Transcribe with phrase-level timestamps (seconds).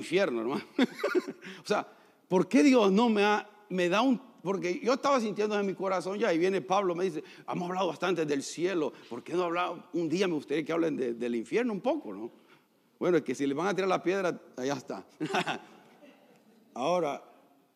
[0.00, 0.64] hablar infierno, hermano.
[1.64, 1.86] o sea,
[2.28, 4.20] ¿por qué Dios no me, ha, me da un...
[4.42, 7.88] Porque yo estaba sintiendo en mi corazón ya, y viene Pablo, me dice, hemos hablado
[7.88, 9.84] bastante del cielo, ¿por qué no hablado?
[9.92, 12.30] Un día me gustaría que hablen del infierno un poco, ¿no?
[12.98, 15.04] Bueno, es que si le van a tirar la piedra, allá está.
[16.74, 17.22] Ahora,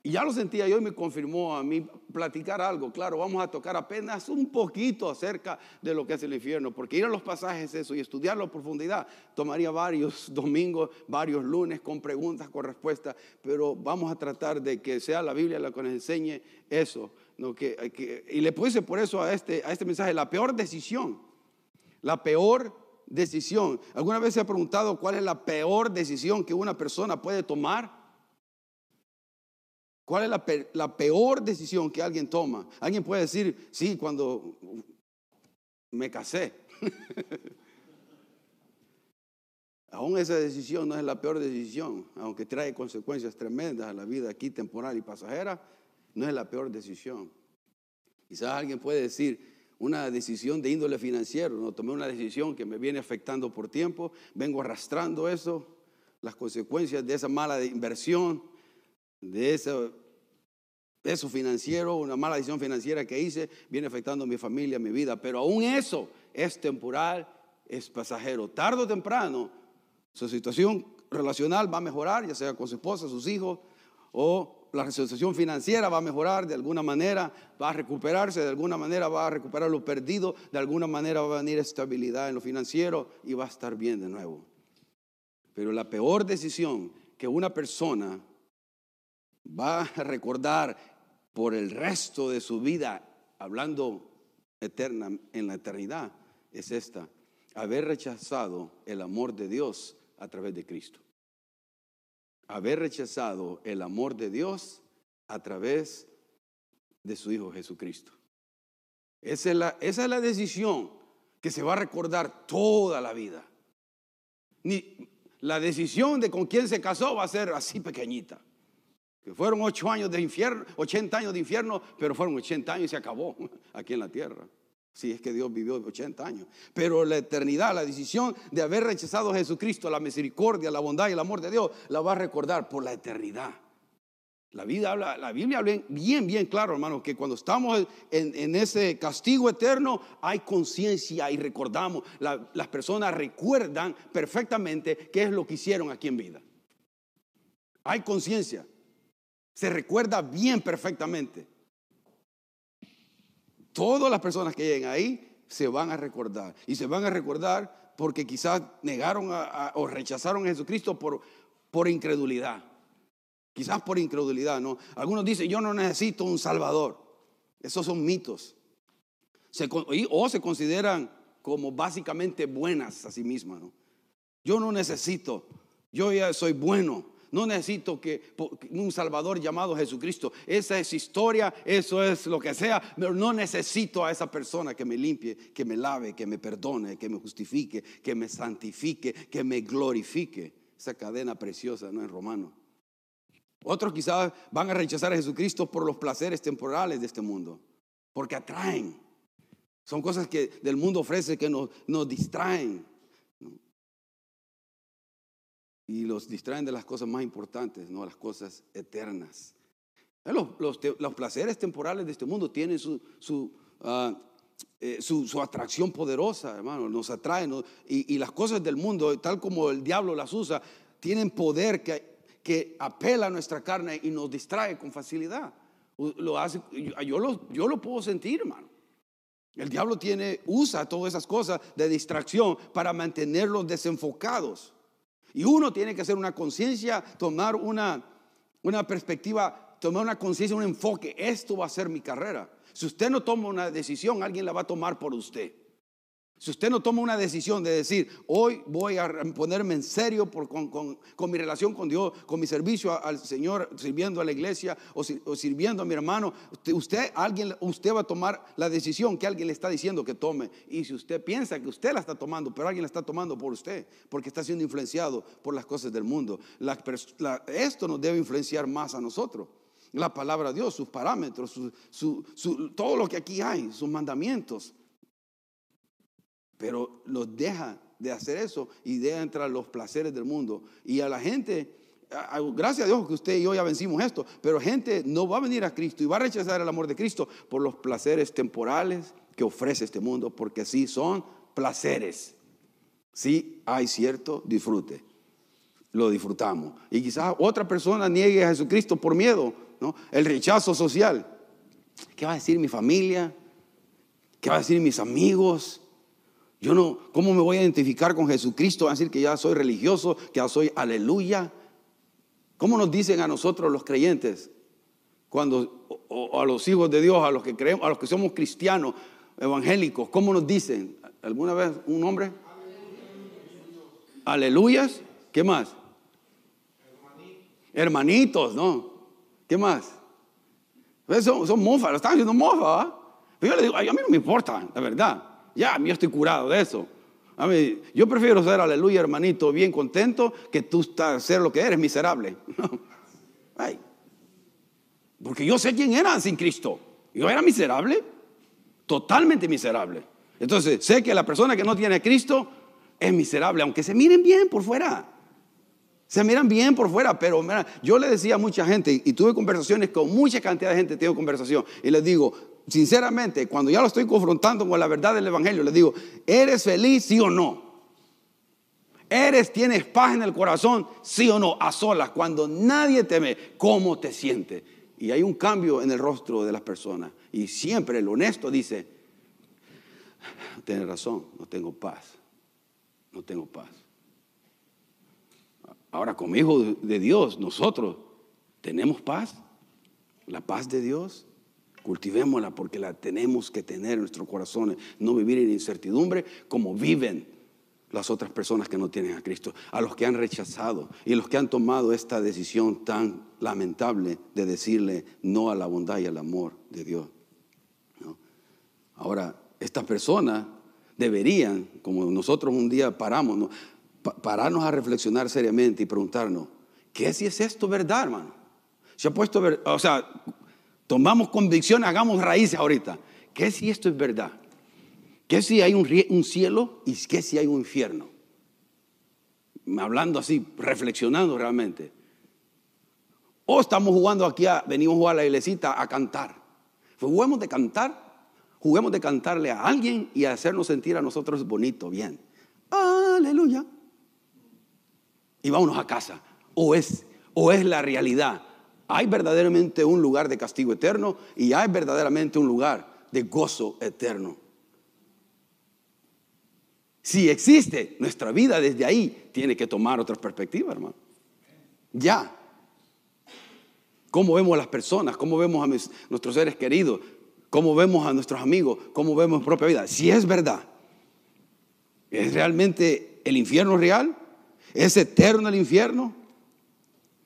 [0.06, 1.80] y ya lo sentía yo y me confirmó a mí
[2.12, 2.92] platicar algo.
[2.92, 6.98] Claro, vamos a tocar apenas un poquito acerca de lo que es el infierno, porque
[6.98, 12.02] ir a los pasajes eso y estudiarlo a profundidad tomaría varios domingos, varios lunes con
[12.02, 15.92] preguntas, con respuestas, pero vamos a tratar de que sea la Biblia la que nos
[15.92, 17.10] enseñe eso.
[17.56, 21.18] Que, y le puse por eso a este, a este mensaje la peor decisión,
[22.02, 23.80] la peor decisión.
[23.94, 28.03] ¿Alguna vez se ha preguntado cuál es la peor decisión que una persona puede tomar?
[30.04, 30.30] ¿Cuál es
[30.74, 32.68] la, peor decisión que alguien toma?
[32.80, 34.58] Alguien puede decir, sí, cuando
[35.90, 36.52] me casé.
[39.90, 44.28] Aún esa decisión no es la peor decisión, aunque trae consecuencias tremendas a la vida
[44.28, 45.62] aquí temporal y pasajera,
[46.14, 47.30] no es la peor decisión.
[48.28, 52.76] Quizás alguien puede decir una decisión de índole financiero, no tomé una decisión que me
[52.76, 55.66] viene afectando por tiempo, vengo arrastrando eso,
[56.20, 58.42] las consecuencias de esa mala inversión,
[59.30, 64.80] de eso, financiero, una mala decisión financiera que hice, viene afectando a mi familia, a
[64.80, 65.20] mi vida.
[65.20, 67.28] Pero aún eso es temporal,
[67.66, 68.48] es pasajero.
[68.48, 69.50] Tardo o temprano,
[70.12, 73.58] su situación relacional va a mejorar, ya sea con su esposa, sus hijos,
[74.12, 78.76] o la situación financiera va a mejorar de alguna manera, va a recuperarse de alguna
[78.76, 82.40] manera, va a recuperar lo perdido, de alguna manera va a venir estabilidad en lo
[82.40, 84.44] financiero y va a estar bien de nuevo.
[85.54, 88.20] Pero la peor decisión que una persona
[89.46, 90.76] va a recordar
[91.32, 93.06] por el resto de su vida,
[93.38, 94.10] hablando
[94.60, 96.12] eterna en la eternidad,
[96.52, 97.08] es esta,
[97.54, 101.00] haber rechazado el amor de Dios a través de Cristo.
[102.46, 104.82] Haber rechazado el amor de Dios
[105.28, 106.06] a través
[107.02, 108.12] de su Hijo Jesucristo.
[109.22, 110.90] Esa es la, esa es la decisión
[111.40, 113.44] que se va a recordar toda la vida.
[114.62, 114.96] Ni,
[115.40, 118.40] la decisión de con quién se casó va a ser así pequeñita.
[119.24, 122.88] Que fueron ocho años de infierno, 80 años de infierno, pero fueron 80 años y
[122.88, 123.34] se acabó
[123.72, 124.46] aquí en la tierra.
[124.92, 126.46] Si es que Dios vivió 80 años.
[126.74, 131.12] Pero la eternidad, la decisión de haber rechazado a Jesucristo, la misericordia, la bondad y
[131.12, 133.50] el amor de Dios, la va a recordar por la eternidad.
[134.52, 138.96] La, vida habla, la Biblia habla bien, bien claro, hermano, que cuando estamos en, ese
[139.00, 145.90] castigo eterno hay conciencia y recordamos, las personas recuerdan perfectamente qué es lo que hicieron
[145.90, 146.40] aquí en vida.
[147.82, 148.64] Hay conciencia,
[149.54, 151.46] se recuerda bien perfectamente.
[153.72, 156.54] Todas las personas que lleguen ahí se van a recordar.
[156.66, 159.30] Y se van a recordar porque quizás negaron
[159.74, 161.20] o rechazaron a Jesucristo por,
[161.70, 162.62] por incredulidad.
[163.52, 164.78] Quizás por incredulidad, ¿no?
[164.96, 167.00] Algunos dicen, yo no necesito un Salvador.
[167.60, 168.56] Esos son mitos.
[170.10, 171.10] o se consideran
[171.40, 173.72] como básicamente buenas a sí mismas, ¿no?
[174.44, 175.46] Yo no necesito,
[175.92, 177.13] yo ya soy bueno.
[177.34, 178.32] No necesito que
[178.70, 180.32] un Salvador llamado Jesucristo.
[180.46, 184.84] Esa es historia, eso es lo que sea, pero no necesito a esa persona que
[184.84, 189.42] me limpie, que me lave, que me perdone, que me justifique, que me santifique, que
[189.42, 190.54] me glorifique.
[190.78, 192.02] Esa cadena preciosa, ¿no?
[192.02, 192.52] En Romano.
[193.64, 197.58] Otros quizás van a rechazar a Jesucristo por los placeres temporales de este mundo,
[198.12, 198.96] porque atraen.
[199.82, 202.86] Son cosas que del mundo ofrece que nos, nos distraen
[205.86, 209.54] y los distraen de las cosas más importantes, no las cosas eternas.
[210.24, 213.52] Eh, los, placeres temporales de este mundo tienen su, su,
[213.82, 214.16] ah,
[214.80, 214.98] eh,
[215.42, 217.62] atracción poderosa, hermano, nos atraen.
[217.86, 220.62] Y, las cosas del mundo, tal como el diablo las usa,
[221.00, 225.52] tienen poder que, que apela a nuestra carne y nos distrae con facilidad.
[225.98, 226.60] Lo hace,
[227.06, 228.68] yo, lo, yo lo puedo sentir, hermano.
[229.54, 234.73] El diablo tiene, usa todas esas cosas de distracción para mantenerlos desenfocados.
[235.34, 238.02] Y uno tiene que hacer una conciencia, tomar una,
[238.62, 241.14] una perspectiva, tomar una conciencia, un enfoque.
[241.18, 242.48] Esto va a ser mi carrera.
[242.72, 245.52] Si usted no toma una decisión, alguien la va a tomar por usted.
[246.44, 251.30] Si usted no toma una decisión de decir, hoy voy a ponerme en serio con,
[251.30, 255.82] mi relación con Dios, con mi servicio al Señor, sirviendo a la iglesia o, sirviendo
[255.82, 256.34] a mi hermano,
[256.70, 260.50] usted, alguien, usted va a tomar la decisión que alguien le está diciendo que tome.
[260.68, 263.50] Y si usted piensa que usted la está tomando, pero alguien la está tomando por
[263.50, 266.38] usted, porque está siendo influenciado por las cosas del mundo,
[267.46, 269.48] esto nos debe influenciar más a nosotros.
[269.92, 271.58] La palabra de Dios, sus parámetros,
[272.74, 274.74] todo lo que aquí hay, sus mandamientos
[276.58, 280.62] pero los deja de hacer eso y deja entrar los placeres del mundo.
[280.84, 281.84] Y a la gente
[282.54, 285.40] gracias a Dios que usted y yo ya vencimos esto, pero gente no va a
[285.40, 289.14] venir a Cristo y va a rechazar el amor de Cristo por los placeres temporales
[289.36, 291.24] que ofrece este mundo, porque sí son
[291.54, 292.34] placeres.
[293.12, 295.04] Sí hay cierto disfrute.
[295.92, 296.74] Lo disfrutamos.
[296.90, 299.94] Y quizás otra persona niegue a Jesucristo por miedo, ¿no?
[300.10, 301.26] El rechazo social.
[302.16, 303.34] ¿Qué va a decir mi familia?
[304.40, 305.80] ¿Qué va a decir mis amigos?
[306.64, 308.88] Yo no, ¿cómo me voy a identificar con Jesucristo?
[308.88, 311.52] A decir que ya soy religioso, que ya soy aleluya.
[312.56, 314.50] ¿Cómo nos dicen a nosotros los creyentes?
[315.28, 318.32] Cuando, o, a los hijos de Dios, a los que creemos, a los que somos
[318.32, 318.94] cristianos,
[319.36, 320.96] evangélicos, ¿cómo nos dicen?
[321.20, 322.32] ¿Alguna vez un nombre?
[324.24, 325.02] Aleluyas.
[325.32, 325.68] ¿Qué más?
[327.74, 328.88] Hermanitos, ¿no?
[329.46, 329.92] ¿Qué más?
[331.20, 332.90] Son, mofas, lo están haciendo mofa.
[333.38, 335.33] Pero yo le digo, a mí no me importa, la verdad.
[335.54, 336.86] Ya, yo estoy curado de eso.
[337.36, 340.82] A mí, yo prefiero ser aleluya, hermanito, bien contento, que tú
[341.18, 342.36] ser lo que eres, miserable.
[343.56, 343.78] Ay.
[345.22, 346.78] Porque yo sé quién era sin Cristo.
[347.12, 348.02] Yo era miserable,
[348.86, 350.04] totalmente miserable.
[350.38, 352.48] Entonces, sé que la persona que no tiene a Cristo
[352.98, 355.10] es miserable, aunque se miren bien por fuera.
[356.06, 357.44] Se miran bien por fuera, pero
[357.82, 361.14] yo le decía a mucha gente, y tuve conversaciones con mucha cantidad de gente, tengo
[361.14, 362.32] conversación, y les digo,
[362.68, 365.94] sinceramente, cuando ya lo estoy confrontando con la verdad del Evangelio, les digo,
[366.26, 367.64] ¿eres feliz, sí o no?
[369.08, 371.56] ¿Eres, tienes paz en el corazón, sí o no?
[371.60, 374.62] A solas, cuando nadie te ve, ¿cómo te sientes?
[374.98, 377.12] Y hay un cambio en el rostro de las personas.
[377.30, 378.86] Y siempre el honesto dice,
[380.64, 382.14] tienes razón, no tengo paz,
[383.12, 383.70] no tengo paz.
[385.90, 387.96] Ahora, como hijos de Dios, nosotros
[388.60, 389.36] tenemos paz,
[390.26, 391.26] la paz de Dios.
[391.84, 397.28] Cultivémosla porque la tenemos que tener en nuestros corazones, no vivir en incertidumbre como viven
[397.92, 401.28] las otras personas que no tienen a Cristo, a los que han rechazado y los
[401.28, 406.16] que han tomado esta decisión tan lamentable de decirle no a la bondad y al
[406.16, 407.06] amor de Dios.
[408.96, 410.46] Ahora, estas personas
[410.96, 413.50] deberían, como nosotros un día paramos,
[414.22, 416.48] pararnos a reflexionar seriamente y preguntarnos,
[416.94, 418.32] ¿qué si es esto verdad, hermano?
[418.96, 420.08] Se ha puesto, o sea,
[420.86, 422.98] tomamos convicción, hagamos raíces ahorita.
[423.32, 424.32] ¿Qué si esto es verdad?
[425.26, 428.08] ¿Qué si hay un, cielo y qué si hay un infierno?
[429.78, 431.92] Hablando así, reflexionando realmente.
[433.46, 436.34] O estamos jugando aquí, a, venimos a jugar a la iglesita a cantar.
[437.00, 438.28] Juguemos de cantar,
[438.60, 442.20] juguemos de cantarle a alguien y hacernos sentir a nosotros bonito, bien.
[442.70, 443.64] Aleluya
[445.44, 446.20] y vámonos a casa.
[446.54, 448.42] O es, o es la realidad.
[448.88, 454.36] Hay verdaderamente un lugar de castigo eterno y hay verdaderamente un lugar de gozo eterno.
[457.02, 460.94] Si existe, nuestra vida desde ahí tiene que tomar otra perspectiva, hermano.
[461.92, 462.34] Ya.
[464.10, 465.16] ¿Cómo vemos a las personas?
[465.16, 465.66] ¿Cómo vemos a
[466.08, 467.00] nuestros seres queridos?
[467.50, 468.78] ¿Cómo vemos a nuestros amigos?
[468.92, 469.86] ¿Cómo vemos propia vida?
[469.86, 470.64] Si es verdad,
[472.10, 474.16] ¿es realmente el infierno real?
[474.72, 476.14] ¿Es eterno el infierno?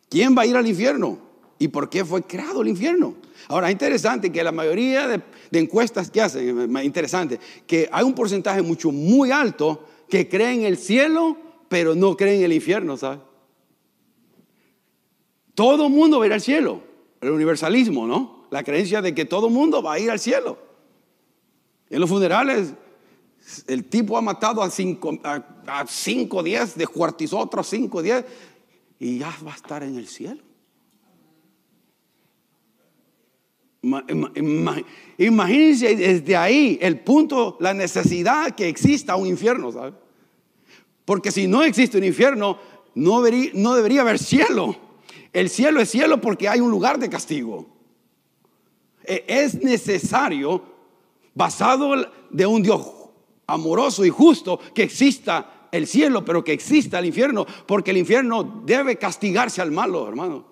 [0.09, 1.28] ¿Quién va a ir al infierno?
[1.59, 3.15] ¿Y por qué fue creado el infierno?
[3.49, 5.23] Ahora, es interesante que la mayoría de,
[5.53, 10.67] encuestas que hacen, es interesante, que hay un porcentaje mucho, muy alto que creen en
[10.67, 11.37] el cielo,
[11.69, 13.21] pero no creen en el infierno, ¿sabes?
[15.55, 16.83] Todo el mundo va a ir al cielo.
[17.21, 18.47] El universalismo, ¿no?
[18.51, 20.57] La creencia de que todo el mundo va a ir al cielo.
[21.91, 22.75] En los funerales
[23.67, 28.25] el tipo ha matado a 5 a, cinco, diez, descuartizó a otros 5, 10
[29.01, 30.43] y ya va a estar en el cielo.
[35.19, 39.95] Imagínense desde ahí el punto, la necesidad que exista un infierno, ¿sabes?
[41.05, 42.59] Porque si no existe un infierno,
[42.95, 44.77] no debería, no debería haber cielo.
[45.33, 47.67] El cielo es cielo porque hay un lugar de castigo.
[49.05, 50.63] E, es necesario,
[51.35, 52.87] basado de un Dios
[53.47, 58.63] amoroso y justo que exista el cielo, pero que exista el infierno, porque el infierno
[58.65, 60.47] debe castigarse al malo, hermano.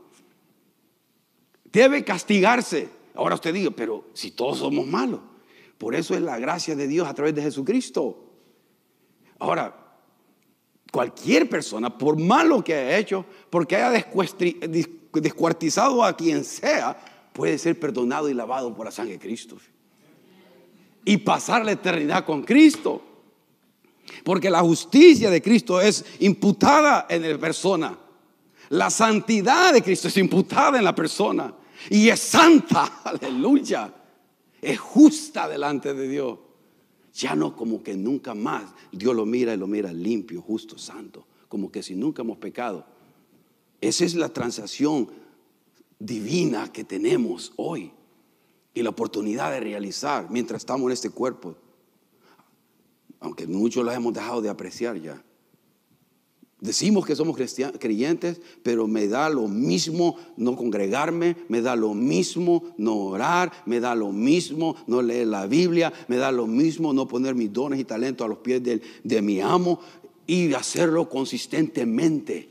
[1.64, 2.95] Debe castigarse.
[3.16, 5.20] Ahora usted diga, pero si todos somos malos,
[5.78, 8.24] por eso es la gracia de Dios a través de Jesucristo.
[9.38, 9.74] Ahora,
[10.90, 14.06] cualquier persona, por malo que haya hecho, porque haya
[15.12, 16.96] descuartizado a quien sea,
[17.32, 19.56] puede ser perdonado y lavado por la sangre de Cristo
[21.06, 23.00] y pasar la eternidad con Cristo.
[24.24, 27.96] Porque la justicia de Cristo es imputada en la persona.
[28.70, 31.54] La santidad de Cristo es imputada en la persona.
[31.90, 33.92] Y es santa, aleluya.
[34.60, 36.38] Es justa delante de Dios.
[37.14, 41.26] Ya no como que nunca más Dios lo mira y lo mira limpio, justo, santo.
[41.48, 42.86] Como que si nunca hemos pecado.
[43.80, 45.08] Esa es la transacción
[45.98, 47.92] divina que tenemos hoy
[48.74, 51.56] y la oportunidad de realizar mientras estamos en este cuerpo.
[53.20, 55.22] Aunque muchos la hemos dejado de apreciar ya.
[56.60, 62.74] Decimos que somos creyentes, pero me da lo mismo no congregarme, me da lo mismo
[62.78, 67.06] no orar, me da lo mismo no leer la Biblia, me da lo mismo no
[67.06, 69.80] poner mis dones y talentos a los pies de, mi amo
[70.26, 72.48] y hacerlo consistentemente.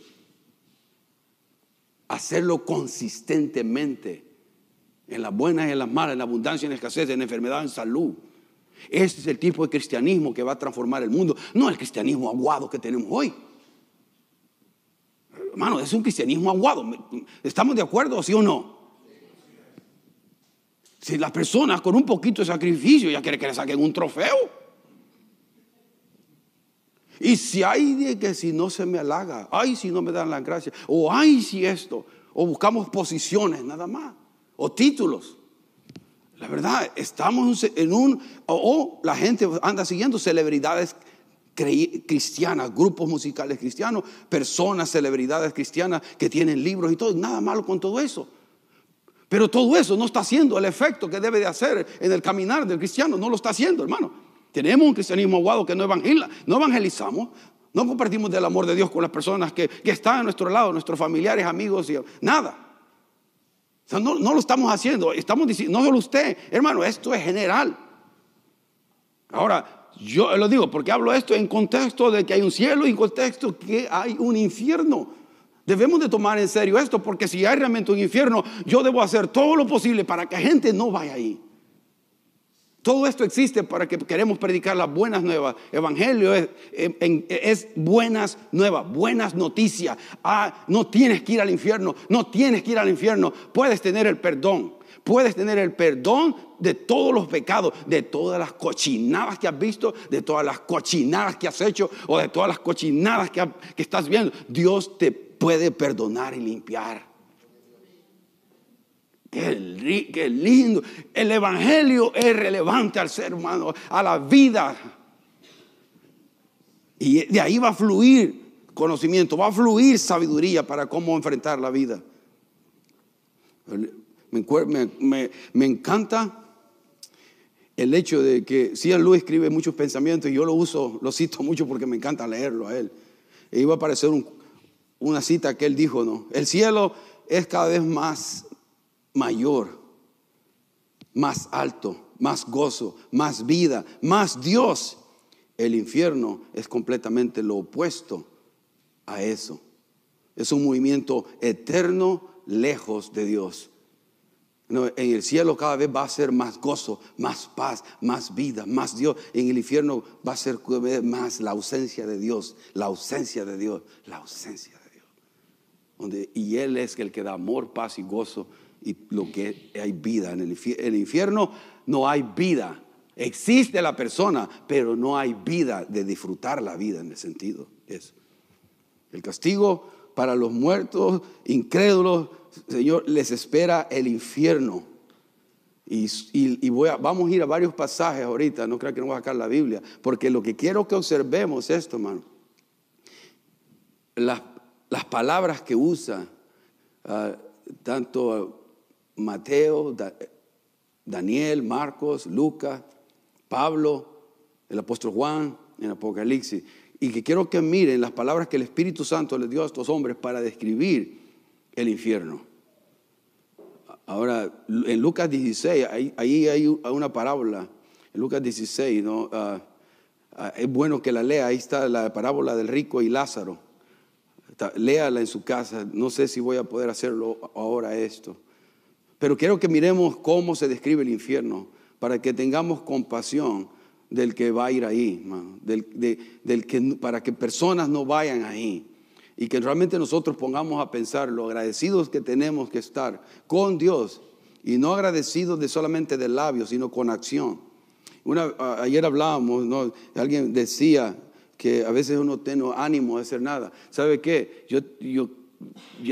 [2.08, 4.24] Hacerlo consistentemente.
[5.08, 7.24] En las buenas y en las malas, en la abundancia, en la escasez, en la
[7.24, 8.14] enfermedad, en salud.
[8.88, 12.30] Ese es el tipo de cristianismo que va a transformar el mundo, no el cristianismo
[12.30, 13.34] aguado que tenemos hoy.
[15.56, 16.84] Hermano, es un cristianismo aguado.
[17.42, 18.76] ¿Estamos de acuerdo, sí o no?
[21.00, 24.36] Si las personas con un poquito de sacrificio ya quieren que le saquen un trofeo.
[27.22, 30.30] Y si hay de que si no se me halaga, ay si no me dan
[30.30, 34.14] la gracia, o ay si esto, o buscamos posiciones nada más,
[34.58, 35.38] o títulos.
[36.36, 40.98] La verdad, estamos en un, o la gente anda siguiendo celebridades
[41.56, 47.80] cristianas, grupos musicales cristianos, personas, celebridades cristianas que tienen libros y todo, nada malo con
[47.80, 48.28] todo eso.
[49.30, 52.68] Pero todo eso no está haciendo el efecto que debe de hacer en el caminar
[52.68, 54.12] del cristiano, no lo está haciendo, hermano.
[54.52, 57.30] Tenemos un cristianismo aguado que no evangeliza, no evangelizamos,
[57.74, 60.98] no compartimos del amor de Dios con las personas que, están a nuestro lado, nuestros
[60.98, 62.58] familiares, amigos, y, nada.
[63.92, 67.78] no, no, lo estamos haciendo, estamos diciendo, no solo usted, hermano, esto es general.
[69.30, 72.92] Ahora, yo lo digo porque hablo esto en contexto de que hay un cielo y
[72.92, 75.08] en contexto que hay un infierno.
[75.66, 79.28] Debemos de tomar en serio esto porque si hay realmente un infierno, yo debo hacer
[79.28, 81.40] todo lo posible para que gente no vaya ahí.
[82.86, 85.56] Todo esto existe para que queremos predicar las buenas nuevas.
[85.72, 89.98] Evangelio es, buenas nuevas, buenas noticias.
[90.24, 93.34] Ah, no tienes que ir al infierno, no tienes que ir al infierno.
[93.51, 98.54] Puedes tener el perdón puedes tener el perdón de todos los pecados, de todas las
[98.54, 102.60] cochinadas que has visto, de todas las cochinadas que has hecho o de todas las
[102.60, 104.32] cochinadas que, estás viendo.
[104.48, 107.15] Dios te puede perdonar y limpiar.
[109.36, 110.82] Qué, lindo.
[111.13, 114.77] El Evangelio es relevante al ser humano, a la vida.
[116.98, 121.70] Y de ahí va a fluir conocimiento, va a fluir sabiduría para cómo enfrentar la
[121.70, 122.01] vida.
[124.32, 126.46] Me, encanta
[127.75, 128.98] el hecho de que C.S.
[129.00, 132.70] Lewis escribe muchos pensamientos y yo lo uso, lo cito mucho porque me encanta leerlo
[132.70, 132.89] a él.
[133.51, 134.10] E iba a aparecer
[135.00, 136.25] una cita que él dijo, ¿no?
[136.32, 136.94] El cielo
[137.27, 138.46] es cada vez más
[139.16, 139.82] mayor,
[141.14, 145.00] más alto, más gozo, más vida, más Dios.
[145.58, 148.28] El infierno es completamente lo opuesto
[149.08, 149.60] a eso.
[150.36, 153.72] Es un movimiento eterno lejos de Dios
[154.70, 158.98] en el cielo cada vez va a ser más gozo, más paz, más vida, más
[158.98, 159.16] Dios.
[159.34, 160.60] En el infierno va a ser
[161.04, 166.30] más la ausencia de Dios, la ausencia de Dios, la ausencia de Dios.
[166.34, 168.48] Y Él es el que da amor, paz y gozo
[168.86, 170.32] y lo que hay vida.
[170.32, 171.51] En el, el infierno
[171.88, 172.82] no hay vida.
[173.15, 177.68] Existe la persona, pero no hay vida de disfrutar la vida en el sentido.
[177.88, 178.13] Eso.
[179.12, 182.30] El castigo para los muertos, incrédulos,
[182.68, 184.84] Señor, les espera el infierno.
[185.88, 189.15] Y, voy a, vamos a ir a varios pasajes ahorita, no creo que no voy
[189.15, 192.24] a sacar la Biblia, porque lo que quiero que observemos es esto, hermano.
[194.15, 194.42] Las,
[195.10, 196.25] palabras que usa
[197.04, 197.36] ah,
[197.84, 198.65] tanto
[199.16, 199.96] Mateo,
[201.06, 202.82] Daniel, Marcos, Lucas,
[203.48, 204.16] Pablo,
[204.70, 206.64] el apóstol Juan en Apocalipsis,
[207.00, 209.90] y que quiero que miren las palabras que el Espíritu Santo les dio a estos
[209.90, 211.20] hombres para describir
[211.74, 212.42] el infierno.
[214.08, 217.68] Ahora, en Lucas 16, ahí, hay una parábola,
[218.14, 219.30] en Lucas 16, ¿no?
[219.34, 219.62] Ah,
[220.34, 223.58] ah, es bueno que la lea, ahí está la parábola del rico y Lázaro.
[224.76, 228.38] léala en su casa, no sé si voy a poder hacerlo ahora esto,
[229.20, 231.68] pero quiero que miremos cómo se describe el infierno,
[232.00, 233.70] para que tengamos compasión
[234.10, 235.26] del que va a ir ahí,
[235.64, 238.86] del que, para que personas no vayan ahí
[239.38, 244.22] y que realmente nosotros pongamos a pensar lo agradecidos que tenemos que estar con Dios
[244.64, 247.60] y no agradecidos de solamente de labios, sino con acción.
[248.80, 249.94] Ayer hablábamos, ¿no?
[250.16, 251.16] alguien decía
[251.58, 253.72] que a veces uno tiene ánimo de hacer nada.
[253.90, 254.66] ¿Sabe qué?
[254.68, 254.80] Yo,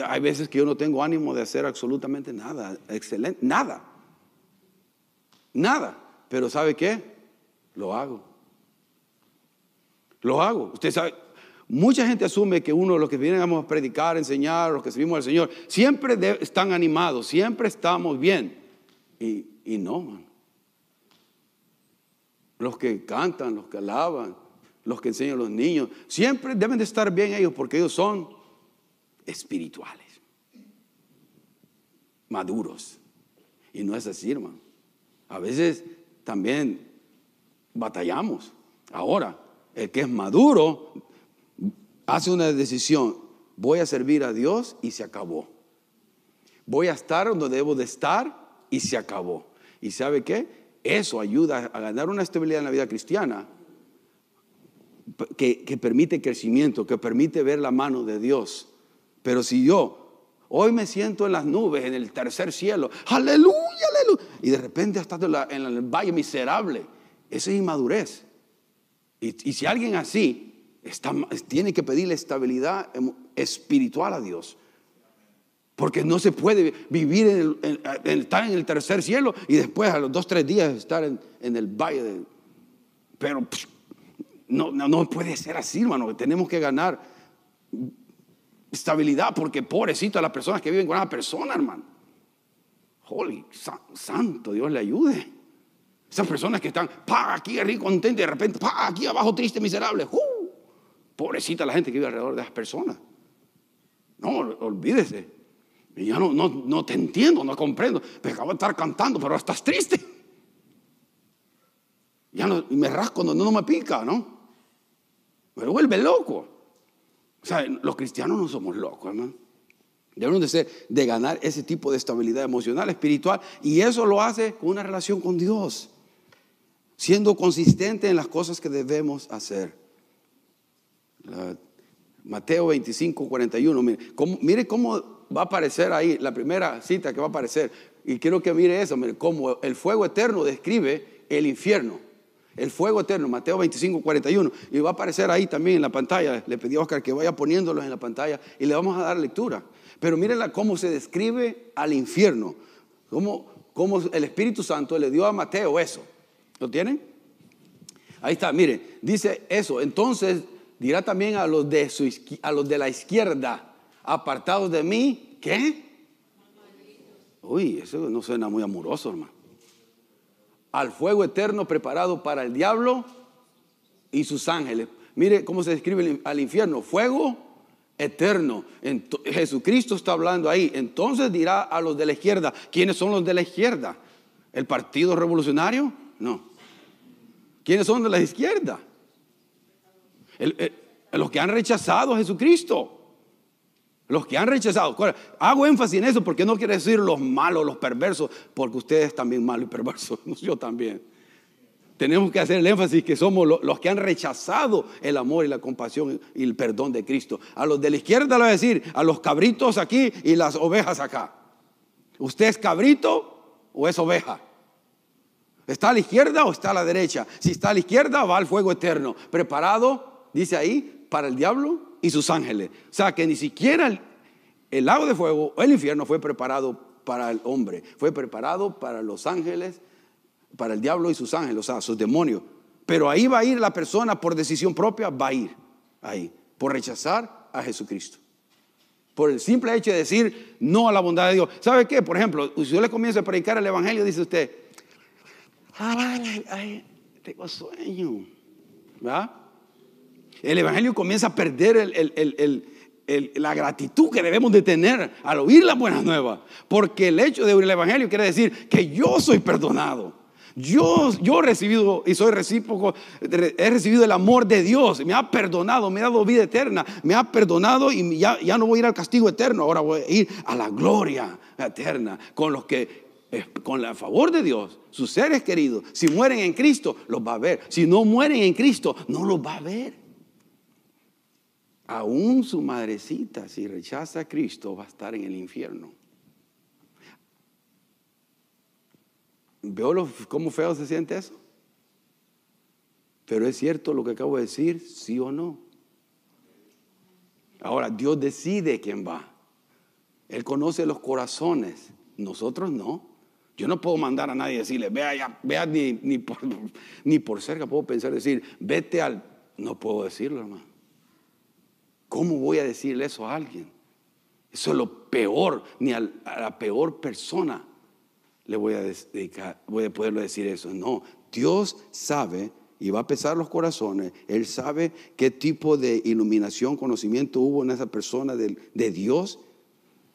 [0.05, 3.83] hay veces que yo no tengo ánimo de hacer absolutamente nada, excelente, nada,
[5.53, 5.97] nada.
[6.29, 7.01] Pero ¿sabe qué?
[7.75, 8.23] Lo hago.
[10.21, 10.71] Lo hago.
[10.73, 11.13] Usted sabe,
[11.67, 15.23] Mucha gente asume que uno, los que vienen a predicar, enseñar, los que servimos al
[15.23, 18.59] Señor, siempre están animados, siempre estamos bien.
[19.19, 20.21] Y, y no.
[22.59, 24.35] Los que cantan, los que alaban,
[24.85, 28.29] los que enseñan a los niños, siempre deben de estar bien ellos porque ellos son
[29.25, 30.21] espirituales,
[32.29, 32.99] maduros.
[33.73, 34.59] Y no es así, hermano.
[35.29, 35.83] A veces
[36.23, 36.91] también
[37.73, 38.53] batallamos.
[38.91, 39.39] Ahora,
[39.73, 40.93] el que es maduro
[42.05, 43.17] hace una decisión,
[43.57, 45.47] voy a servir a Dios y se acabó.
[46.65, 49.47] Voy a estar donde debo de estar y se acabó.
[49.81, 50.47] ¿Y sabe qué?
[50.83, 53.47] Eso ayuda a ganar una estabilidad en la vida cristiana
[55.37, 58.72] que, que permite crecimiento, que permite ver la mano de Dios.
[59.23, 60.03] Pero si yo
[60.55, 62.91] Hoy me siento en las nubes, en el tercer cielo.
[63.07, 63.55] Aleluya,
[63.89, 64.23] aleluya.
[64.43, 66.85] Y de repente estás en, el valle miserable.
[67.27, 68.23] Esa es inmadurez.
[69.19, 70.77] Y, si alguien así
[71.47, 72.89] tiene que pedirle estabilidad
[73.35, 74.55] espiritual a Dios.
[75.75, 80.11] Porque no se puede vivir en estar en el tercer cielo y después a los
[80.11, 82.21] dos, tres días estar en, el valle.
[83.17, 83.47] pero
[84.49, 86.15] no, no, puede ser así, hermano.
[86.15, 87.01] Tenemos que ganar
[88.73, 91.83] estabilidad porque pobrecito a las personas que viven con una persona, hermano.
[93.05, 93.45] Holy,
[93.93, 95.31] santo, Dios le ayude.
[96.09, 99.59] Esas personas que están, pa, aquí rico, contento, y de repente, pa, aquí abajo triste,
[99.59, 100.07] miserable.
[101.15, 102.97] Pobrecita la gente que vive alrededor de esas personas.
[104.17, 105.29] No, olvídese.
[105.95, 108.01] Ya no, no, no te entiendo, no comprendo.
[108.21, 109.99] Pero acabo de estar cantando, pero estás triste.
[112.31, 114.25] Ya no, me rasco no, no me pica, ¿no?
[115.55, 116.52] Me vuelve loco.
[117.43, 119.33] O sea, los cristianos no somos locos, hermano.
[120.15, 123.41] Debemos de ser, de ganar ese tipo de estabilidad emocional, espiritual.
[123.61, 125.89] Y eso lo hace con una relación con Dios.
[126.95, 129.75] Siendo consistente en las cosas que debemos hacer.
[132.23, 133.81] Mateo 25, 41.
[134.41, 137.71] Mire cómo, va a aparecer ahí la primera cita que va a aparecer.
[138.05, 141.99] Y quiero que mire eso, mire cómo el fuego eterno describe el infierno.
[142.55, 144.51] El fuego eterno, Mateo 25, 41.
[144.71, 146.43] Y va a aparecer ahí también en la pantalla.
[146.45, 149.17] Le pedí a Oscar que vaya poniéndolos en la pantalla y le vamos a dar
[149.17, 149.63] lectura.
[149.99, 152.55] Pero mírenla cómo se describe al infierno.
[153.09, 156.03] Cómo, cómo el Espíritu Santo le dio a Mateo eso.
[156.59, 157.01] ¿Lo tienen?
[158.21, 159.81] Ahí está, mire, dice eso.
[159.81, 160.43] Entonces
[160.79, 162.09] dirá también a los de, su,
[162.41, 165.83] a los de la izquierda, apartados de mí, ¿qué?
[167.41, 169.32] Uy, eso no suena muy amoroso, hermano.
[170.73, 173.05] Al fuego eterno preparado para el diablo
[174.11, 174.89] y sus ángeles.
[175.15, 177.37] Mire cómo se describe al infierno, fuego
[177.97, 178.65] eterno.
[179.25, 180.71] Jesucristo está hablando ahí.
[180.73, 183.95] Entonces dirá a los de la izquierda, ¿quiénes son los de la izquierda?
[184.51, 185.93] ¿El Partido Revolucionario?
[186.19, 186.43] No.
[187.63, 188.79] ¿Quiénes son de la izquierda?
[191.11, 193.02] los que han rechazado a Jesucristo.
[194.07, 194.95] Los que han rechazado.
[195.39, 199.45] Hago énfasis en eso porque no quiere decir los malos, los perversos, porque ustedes también
[199.45, 201.01] malos y perversos, yo también.
[201.97, 205.59] Tenemos que hacer el énfasis que somos los que han rechazado el amor y la
[205.59, 207.39] compasión y el perdón de Cristo.
[207.55, 210.55] A los de la izquierda le voy a decir, a los cabritos aquí y las
[210.55, 211.33] ovejas acá.
[212.17, 214.41] ¿Usted es cabrito o es oveja?
[215.65, 217.25] ¿Está a la izquierda o está a la derecha?
[217.39, 221.92] Si está a la izquierda, va al fuego eterno, preparado dice ahí, para el diablo
[222.03, 222.69] y sus ángeles.
[222.69, 223.99] O sea que ni siquiera
[224.69, 229.01] el, lago de fuego o el infierno fue preparado para el hombre, fue preparado para
[229.01, 229.79] los ángeles,
[230.57, 232.43] para el diablo y sus ángeles, o sea, sus demonios.
[232.85, 235.55] Pero ahí va a ir la persona por decisión propia, va a ir
[236.01, 238.17] ahí, por rechazar a Jesucristo.
[239.15, 241.49] Por el simple hecho de decir no a la bondad de Dios.
[241.61, 242.01] ¿Sabe qué?
[242.01, 244.51] Por ejemplo, si yo le comienzo a predicar el Evangelio, dice usted,
[245.77, 246.85] ay, ay,
[247.23, 248.25] tengo sueño.
[248.99, 249.42] ¿Verdad?
[250.43, 251.91] El Evangelio comienza a perder
[253.35, 256.39] la gratitud que debemos de tener al oír las buenas nuevas.
[256.67, 260.21] Porque el hecho de oír el Evangelio quiere decir que yo soy perdonado.
[260.55, 265.89] Yo, he recibido y soy recíproco, he recibido el amor de Dios, me ha perdonado,
[265.89, 268.85] me ha dado vida eterna, me ha perdonado y ya, ya no voy a ir
[268.85, 273.47] al castigo eterno, ahora voy a ir a la gloria eterna con los que eh,
[273.63, 277.39] con el favor de Dios, sus seres queridos, si mueren en Cristo, los va a
[277.39, 277.61] ver.
[277.67, 280.02] Si no mueren en Cristo, no los va a ver.
[281.85, 285.91] Aún su madrecita, si rechaza a Cristo, va a estar en el infierno.
[289.61, 291.39] ¿Veo cómo feo se siente eso?
[293.25, 295.57] Pero es cierto lo que acabo de decir, sí o no.
[297.61, 299.33] Ahora, Dios decide quién va.
[300.27, 303.07] Él conoce los corazones, nosotros no.
[303.55, 306.37] Yo no puedo mandar a nadie decirle, vea, ya, vea ni, ni, por,
[307.03, 309.23] ni por cerca puedo pensar decir, vete al...
[309.55, 310.72] No puedo decirlo, hermano.
[312.13, 313.71] ¿Cómo voy a decirle eso a alguien?
[314.51, 317.65] Eso es lo peor, ni a la peor persona
[318.45, 319.59] le voy a, dedicar,
[320.13, 320.71] decir eso.
[320.71, 324.13] No, Dios sabe y va a pesar los corazones.
[324.27, 329.39] Él sabe qué tipo de iluminación, conocimiento hubo en esa persona de, Dios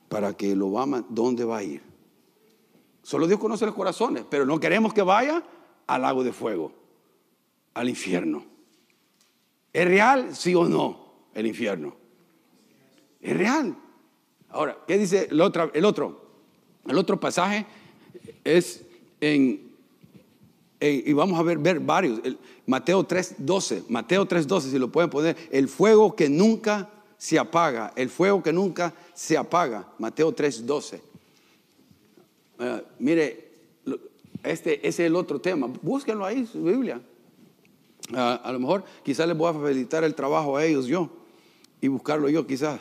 [0.09, 1.83] para que lo va dónde va a ir.
[3.03, 5.43] Solo Dios conoce los corazones, pero no queremos que vaya
[5.89, 6.71] al lago de fuego,
[7.75, 8.45] al infierno.
[9.73, 11.08] ¿Es real, sí o no,
[11.39, 11.95] el infierno?
[13.21, 13.77] Es real.
[14.51, 15.71] Ahora, ¿qué dice el otro?
[15.73, 17.67] El otro, pasaje
[18.45, 18.83] es
[19.21, 19.71] en,
[20.81, 22.21] y vamos a ver, ver varios.
[22.25, 27.93] El, Mateo 3.12, Mateo 3.12, si lo pueden poner, el fuego que nunca se apaga,
[27.97, 31.01] el fuego que nunca se apaga, Mateo 3.12.
[32.61, 33.49] Uh, mire,
[34.43, 35.69] este, es el otro tema.
[35.83, 37.01] Búsquenlo ahí, su Biblia.
[38.13, 41.18] Uh, a lo mejor quizás les voy a facilitar el trabajo a ellos yo
[41.81, 42.81] y buscarlo yo quizás.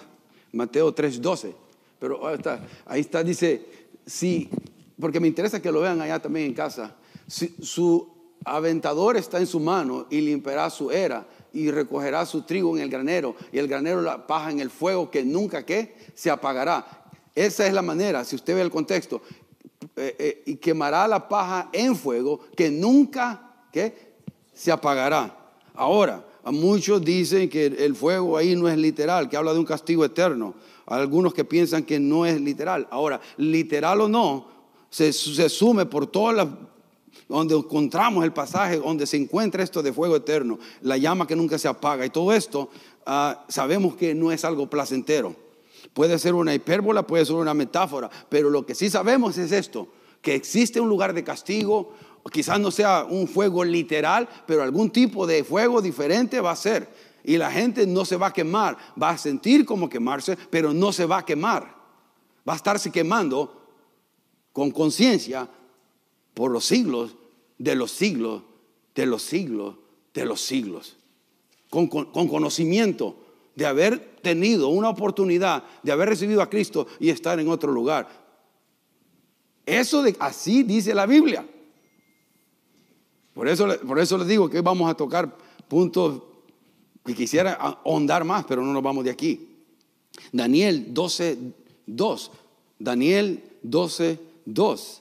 [0.51, 1.53] Mateo 3:12.
[1.99, 3.65] Pero ahí está, ahí está, dice,
[4.05, 4.49] sí,
[4.99, 6.95] porque me interesa que lo vean allá también en casa.
[7.27, 8.07] Si, su
[8.45, 12.89] aventador está en su mano y limpiará su era y recogerá su trigo en el
[12.89, 17.05] granero y el granero la paja en el fuego que nunca que se apagará.
[17.33, 19.21] Esa es la manera, si usted ve el contexto,
[19.95, 24.15] eh, eh, y quemará la paja en fuego que nunca que
[24.53, 25.35] se apagará.
[25.73, 30.05] Ahora, muchos dicen que el fuego ahí no es literal, que habla de un castigo
[30.05, 30.53] eterno.
[30.85, 32.87] Algunos que piensan que no es literal.
[32.91, 34.47] Ahora, literal o no,
[34.89, 36.47] se, se sume por todas las
[37.27, 41.57] donde encontramos el pasaje donde se encuentra esto de fuego eterno, la llama que nunca
[41.57, 42.69] se apaga y todo esto,
[43.05, 45.35] ah, sabemos que no es algo placentero.
[45.93, 49.87] Puede ser una hipérbola, puede ser una metáfora, pero lo que sí sabemos es esto,
[50.21, 51.93] que existe un lugar de castigo,
[52.31, 56.89] quizás no sea un fuego literal, pero algún tipo de fuego diferente va a ser.
[57.23, 60.91] Y la gente no se va a quemar, va a sentir como quemarse, pero no
[60.91, 61.75] se va a quemar.
[62.47, 63.61] Va a estarse quemando
[64.53, 65.49] con conciencia
[66.33, 67.15] por los siglos
[67.57, 68.43] de los siglos,
[68.95, 69.75] de los siglos,
[70.13, 70.97] de los siglos.
[71.69, 73.17] Con, conocimiento
[73.55, 78.07] de haber tenido una oportunidad, de haber recibido a Cristo y estar en otro lugar.
[79.65, 81.45] Eso de, así dice la Biblia.
[83.37, 85.31] Por eso, por eso les digo que vamos a tocar
[85.67, 86.23] puntos
[87.05, 89.59] que quisiera ahondar más, pero no nos vamos de aquí.
[90.31, 91.37] Daniel 12,
[91.85, 92.31] 2.
[92.79, 94.99] Daniel 12, 2.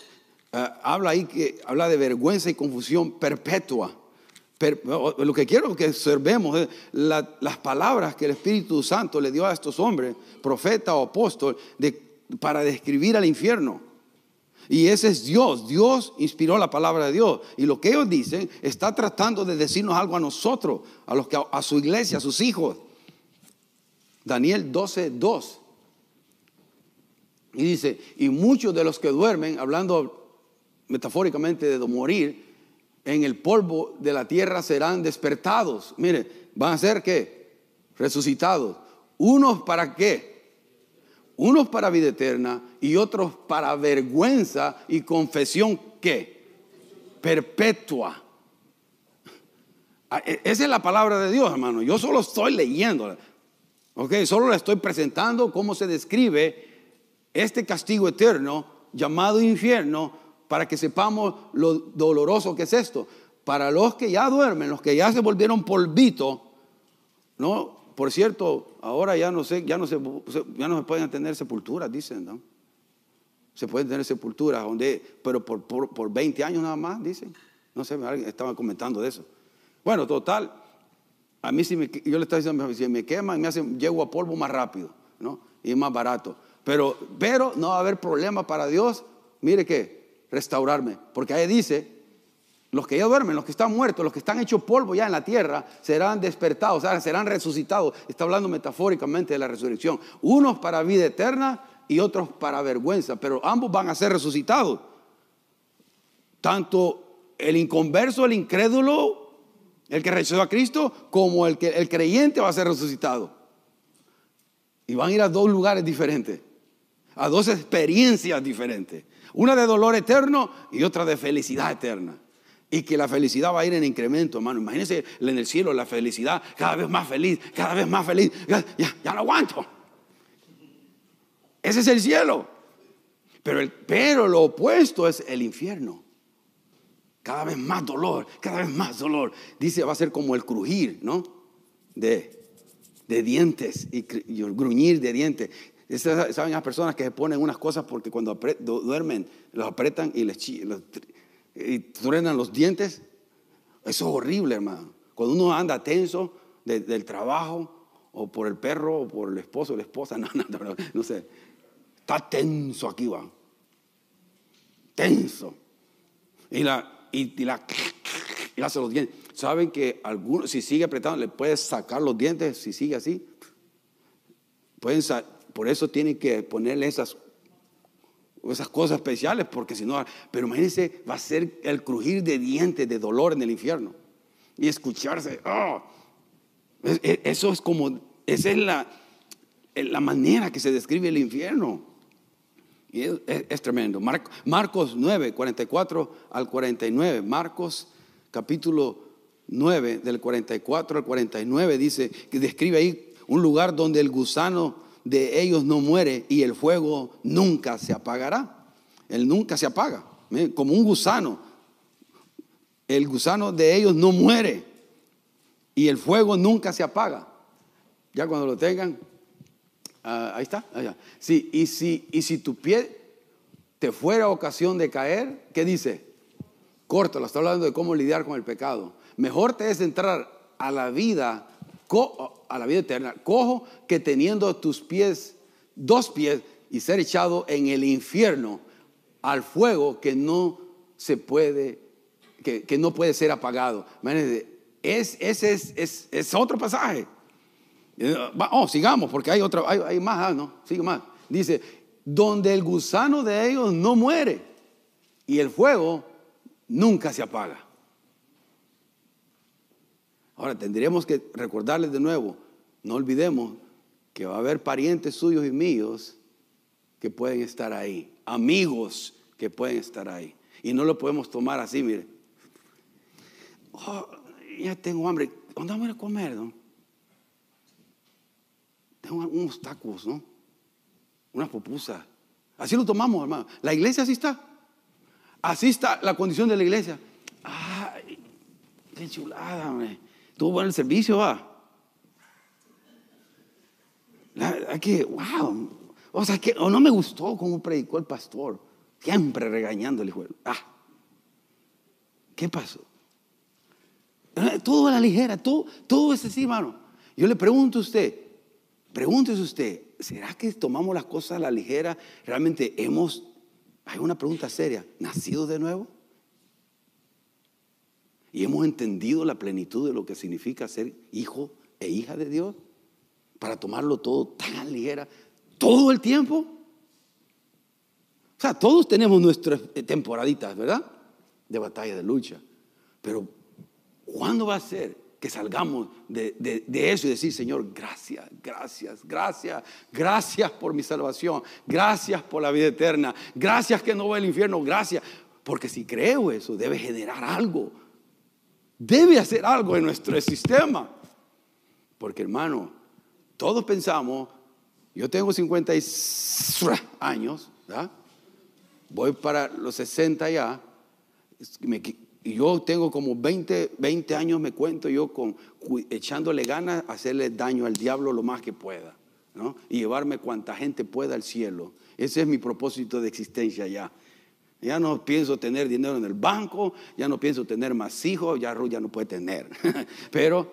[0.52, 3.96] Eh, habla ahí que habla de vergüenza y confusión perpetua.
[4.60, 9.54] lo que quiero que observemos es las palabras que el Espíritu Santo le dio a
[9.54, 11.56] estos hombres, profeta o apóstol,
[12.38, 13.85] para describir al infierno.
[14.68, 15.68] Y ese es Dios.
[15.68, 17.40] Dios inspiró la palabra de Dios.
[17.56, 21.38] Y lo que ellos dicen está tratando de decirnos algo a nosotros, a, los que,
[21.50, 22.76] a su iglesia, a sus hijos.
[24.24, 25.60] Daniel 12, 2.
[27.54, 30.28] Y dice, y muchos de los que duermen, hablando
[30.88, 32.44] metafóricamente de morir,
[33.04, 35.94] en el polvo de la tierra serán despertados.
[35.96, 37.60] Mire, van a ser qué?
[37.96, 38.76] Resucitados.
[39.16, 40.35] Unos para qué?
[41.36, 46.36] Unos para vida eterna y otros para vergüenza y confesión ¿qué?
[47.20, 48.22] perpetua.
[50.10, 51.82] Ah, e, esa es la palabra de Dios, hermano.
[51.82, 53.16] Yo solo estoy leyendo.
[53.94, 56.64] Ok, solo le estoy presentando cómo se describe
[57.34, 60.12] este castigo eterno llamado infierno
[60.48, 63.06] para que sepamos lo doloroso que es esto.
[63.44, 66.42] Para los que ya duermen, los que ya se volvieron polvito,
[67.38, 67.75] ¿no?
[67.96, 69.98] Por cierto, ahora ya no sé, ya no se,
[70.56, 72.38] ya no se pueden tener sepulturas, dicen, ¿no?
[73.54, 77.34] Se pueden tener sepulturas, donde, pero por, por, 20 años nada más, dicen.
[77.74, 79.24] No sé, estaba comentando de eso.
[79.82, 80.52] Bueno, total,
[81.40, 84.10] a mí si me, yo le estaba diciendo, si me queman, me hacen, llego a
[84.10, 85.40] polvo más rápido, ¿no?
[85.62, 86.36] Y más barato.
[86.64, 89.06] Pero, pero no va a haber problema para Dios,
[89.40, 90.98] mire que, restaurarme.
[91.14, 91.95] Porque ahí dice,
[92.76, 95.12] los que ya duermen, los que están muertos, los que están hechos polvo ya en
[95.12, 97.94] la tierra, serán despertados, serán resucitados.
[98.06, 99.98] Está hablando metafóricamente de la resurrección.
[100.20, 104.80] Unos para vida eterna y otros para vergüenza, pero ambos van a ser resucitados.
[106.42, 109.30] Tanto el inconverso, el incrédulo,
[109.88, 113.34] el que rechazó a Cristo, como el, que, el creyente va a ser resucitado.
[114.86, 116.40] Y van a ir a dos lugares diferentes,
[117.14, 119.04] a dos experiencias diferentes.
[119.32, 122.18] Una de dolor eterno y otra de felicidad eterna.
[122.70, 124.60] Y que la felicidad va a ir en incremento, hermano.
[124.60, 128.32] Imagínense en el cielo la felicidad, cada vez más feliz, cada vez más feliz.
[128.48, 129.64] Ya, ya, no aguanto.
[131.62, 132.48] Ese es el cielo.
[133.42, 136.02] Pero, el, pero lo opuesto es el infierno.
[137.22, 139.32] Cada vez más dolor, cada vez más dolor.
[139.58, 141.22] Dice, va a ser como el crujir, ¿no?
[141.94, 142.36] De,
[143.08, 145.50] de dientes y, gruñir de dientes.
[145.98, 150.38] ¿Saben las personas que se ponen unas cosas porque cuando duermen los apretan y les
[151.56, 153.02] y truenan los dientes?
[153.84, 154.92] Eso es horrible, hermano.
[155.14, 159.76] Cuando uno anda tenso del trabajo o por el perro o por el esposo o
[159.76, 161.26] la esposa, no, no, no, no sé.
[161.98, 163.28] Está tenso aquí, va.
[164.94, 165.54] Tenso.
[166.50, 167.66] Y la, y, la,
[168.54, 169.14] y hace los dientes.
[169.34, 173.26] ¿Saben que algunos, si sigue apretando, le puedes sacar los dientes si sigue así?
[174.80, 175.02] Pueden,
[175.52, 177.16] por eso tienen que ponerle esas,
[178.50, 182.88] esas cosas especiales, porque si no, pero imagínense, va a ser el crujir de dientes
[182.88, 183.94] de dolor en el infierno.
[184.56, 185.82] Y escucharse, oh,
[186.82, 188.86] eso es como, esa es la,
[189.74, 191.82] la manera que se describe el infierno.
[192.90, 194.00] Y es, tremendo.
[194.44, 197.20] Marcos 9, 44 al 49.
[197.20, 197.88] Marcos
[198.30, 199.06] capítulo
[199.48, 205.40] 9, del 44 al 49, dice que describe ahí un lugar donde el gusano de
[205.40, 208.66] ellos no muere y el fuego nunca se apagará.
[209.08, 210.04] Él nunca se apaga,
[210.54, 211.38] como un gusano.
[212.88, 214.64] El gusano de ellos no muere
[215.76, 217.28] y el fuego nunca se apaga.
[218.14, 218.98] Ya cuando lo tengan,
[220.02, 220.64] ah, ahí está.
[220.74, 220.96] Allá.
[221.20, 223.00] Sí, y, si, y si tu pie
[223.78, 226.04] te fuera ocasión de caer, ¿qué dice?
[226.88, 228.92] Córtalo, está hablando de cómo lidiar con el pecado.
[229.16, 231.46] Mejor te es entrar a la vida,
[232.48, 235.36] a la vida eterna, cojo, que teniendo tus pies,
[235.74, 238.60] dos pies, y ser echado en el infierno
[239.22, 240.60] al fuego que no
[240.96, 241.78] se puede,
[242.42, 243.86] que, no puede ser apagado.
[244.82, 247.06] Es, ese es, es, otro pasaje.
[247.98, 248.14] Eh,
[248.50, 250.52] oh, sigamos, porque hay otra, hay, más, ah, ¿no?
[250.64, 251.00] Sigue más.
[251.28, 251.60] Dice,
[252.04, 254.42] donde el gusano de ellos no muere
[255.26, 256.04] y el fuego
[256.68, 257.65] nunca se apaga.
[260.36, 262.36] Ahora tendríamos que recordarles de nuevo,
[262.82, 263.54] no olvidemos
[264.12, 266.16] que va a haber parientes suyos y míos
[267.00, 270.34] que pueden estar ahí, amigos que pueden estar ahí.
[270.62, 272.06] Y no lo podemos tomar así, mire.
[273.72, 274.08] Oh,
[274.58, 275.30] ya tengo hambre.
[275.54, 276.34] ¿Dónde vamos a comer?
[276.34, 276.52] No?
[279.00, 280.22] Tengo unos tacos, ¿no?
[281.32, 282.02] Unas pupusas.
[282.58, 283.46] Así lo tomamos, hermano.
[283.62, 284.40] La iglesia así está.
[285.42, 286.98] Así está la condición de la iglesia.
[287.44, 288.18] Ay,
[288.94, 289.98] qué chulada, hombre.
[290.36, 291.52] Tuvo buen el servicio, va.
[294.68, 295.70] Aquí, wow.
[296.12, 298.60] O sea, que o no me gustó cómo predicó el pastor.
[299.00, 300.24] Siempre regañando el hijo.
[300.44, 300.56] Ah,
[302.34, 302.80] ¿qué pasó?
[304.34, 306.76] Eh, todo a la ligera, todo, todo es así, hermano.
[307.16, 308.14] Yo le pregunto a usted,
[308.92, 311.96] pregúntese usted, ¿será que tomamos las cosas a la ligera?
[312.26, 313.24] ¿Realmente hemos,
[313.86, 315.86] hay una pregunta seria, nacido de nuevo?
[318.36, 322.54] ¿Y hemos entendido la plenitud de lo que significa ser hijo e hija de Dios?
[323.38, 325.08] Para tomarlo todo tan ligera,
[325.56, 326.44] todo el tiempo.
[328.36, 330.84] O sea, todos tenemos nuestras temporaditas, ¿verdad?
[331.48, 332.38] De batalla, de lucha.
[333.00, 333.26] Pero
[334.04, 336.36] ¿Cuándo va a ser que salgamos de,
[336.72, 342.66] eso y decir, Señor, gracias, gracias, gracias, gracias por mi salvación, gracias por la vida
[342.66, 345.02] eterna, gracias que no voy al infierno, gracias?
[345.42, 347.72] Porque si creo eso, debe generar algo,
[348.78, 350.88] debe hacer algo en nuestro sistema.
[351.98, 352.70] Porque hermano,
[353.36, 354.28] todos pensamos,
[354.94, 355.72] yo tengo 50
[357.00, 357.48] años,
[358.90, 360.60] voy para los 60 ya,
[362.22, 365.36] y yo tengo como 20, 20 años, me cuento yo, con,
[365.90, 368.96] echándole ganas a hacerle daño al diablo lo más que pueda.
[369.34, 369.54] ¿no?
[369.68, 371.72] Y llevarme cuanta gente pueda al cielo.
[371.96, 373.92] Ese es mi propósito de existencia ya.
[374.66, 378.52] Ya no pienso tener dinero en el banco, ya no pienso tener más hijos, ya
[378.52, 379.48] Ruth ya no puede tener.
[380.10, 380.52] pero,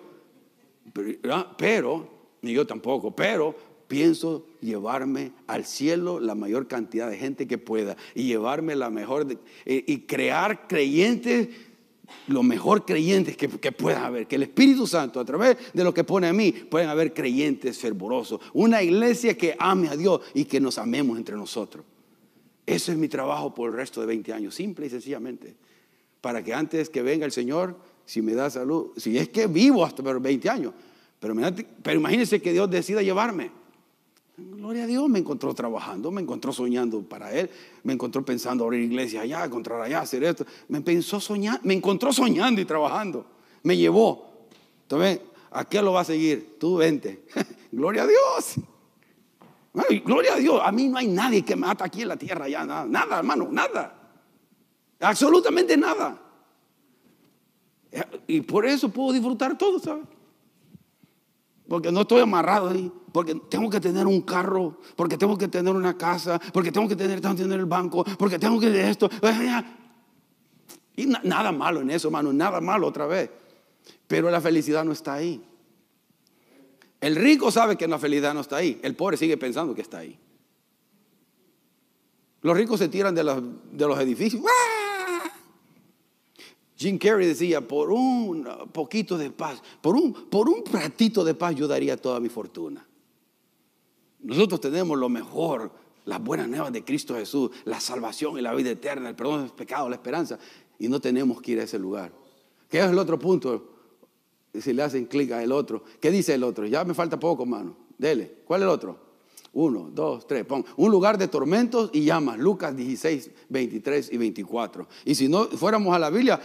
[1.58, 2.08] pero,
[2.40, 3.56] ni yo tampoco, pero
[3.88, 9.26] pienso llevarme al cielo la mayor cantidad de gente que pueda y llevarme la mejor
[9.66, 11.48] eh, y crear creyentes
[12.28, 15.92] lo mejor creyentes que, que pueda haber, que el Espíritu Santo a través de lo
[15.92, 20.44] que pone a mí pueden haber creyentes fervorosos, una iglesia que ame a Dios y
[20.44, 21.84] que nos amemos entre nosotros.
[22.66, 25.54] Ese es mi trabajo por el resto de 20 años, simple y sencillamente,
[26.20, 29.84] para que antes que venga el Señor, si me da salud, si es que vivo
[29.84, 30.72] hasta los 20 años,
[31.20, 31.34] pero,
[31.82, 33.50] pero imagínense que Dios decida llevarme.
[34.36, 37.48] Gloria a Dios, me encontró trabajando, me encontró soñando para Él,
[37.84, 40.44] me encontró pensando abrir iglesia allá, encontrar allá, hacer esto.
[40.68, 43.26] Me pensó soñar, me encontró soñando y trabajando.
[43.62, 44.48] Me llevó.
[44.82, 45.20] Entonces,
[45.52, 46.56] ¿a qué lo va a seguir?
[46.58, 47.22] Tú vente.
[47.72, 48.56] gloria a Dios.
[50.04, 50.60] Gloria a Dios.
[50.62, 53.48] A mí no hay nadie que mata aquí en la tierra ya, nada, nada, hermano,
[53.50, 53.94] nada.
[55.00, 56.20] Absolutamente nada.
[58.26, 60.04] Y por eso puedo disfrutar todo, ¿sabes?
[61.68, 62.90] Porque no estoy amarrado ahí.
[63.12, 64.78] Porque tengo que tener un carro.
[64.96, 66.40] Porque tengo que tener una casa.
[66.52, 68.04] Porque tengo que tener, tengo que tener el banco.
[68.18, 69.08] Porque tengo que tener esto.
[70.96, 72.32] Y nada malo en eso, hermano.
[72.32, 73.30] Nada malo otra vez.
[74.06, 75.42] Pero la felicidad no está ahí.
[77.04, 78.80] El rico sabe que la felicidad no está ahí.
[78.82, 80.18] El pobre sigue pensando que está ahí.
[82.40, 84.42] Los ricos se tiran de los, de los edificios.
[86.78, 91.54] Jim Carrey decía, por un poquito de paz, por un, por un ratito de paz
[91.54, 92.88] yo daría toda mi fortuna.
[94.20, 95.72] Nosotros tenemos lo mejor,
[96.06, 99.42] las buenas nuevas de Cristo Jesús, la salvación y la vida eterna, el perdón de
[99.48, 100.38] los pecados, la esperanza,
[100.78, 102.14] y no tenemos que ir a ese lugar.
[102.70, 103.73] ¿Qué es el otro punto?
[104.60, 106.66] Si le hacen clic a el otro, ¿qué dice el otro?
[106.66, 107.76] Ya me falta poco, mano.
[107.98, 108.42] Dele.
[108.44, 109.04] ¿Cuál es el otro?
[109.52, 110.44] Uno, dos, tres.
[110.44, 110.64] Pon.
[110.76, 112.38] Un lugar de tormentos y llamas.
[112.38, 114.86] Lucas 16, 23 y 24.
[115.04, 116.40] Y si no fuéramos a la Biblia,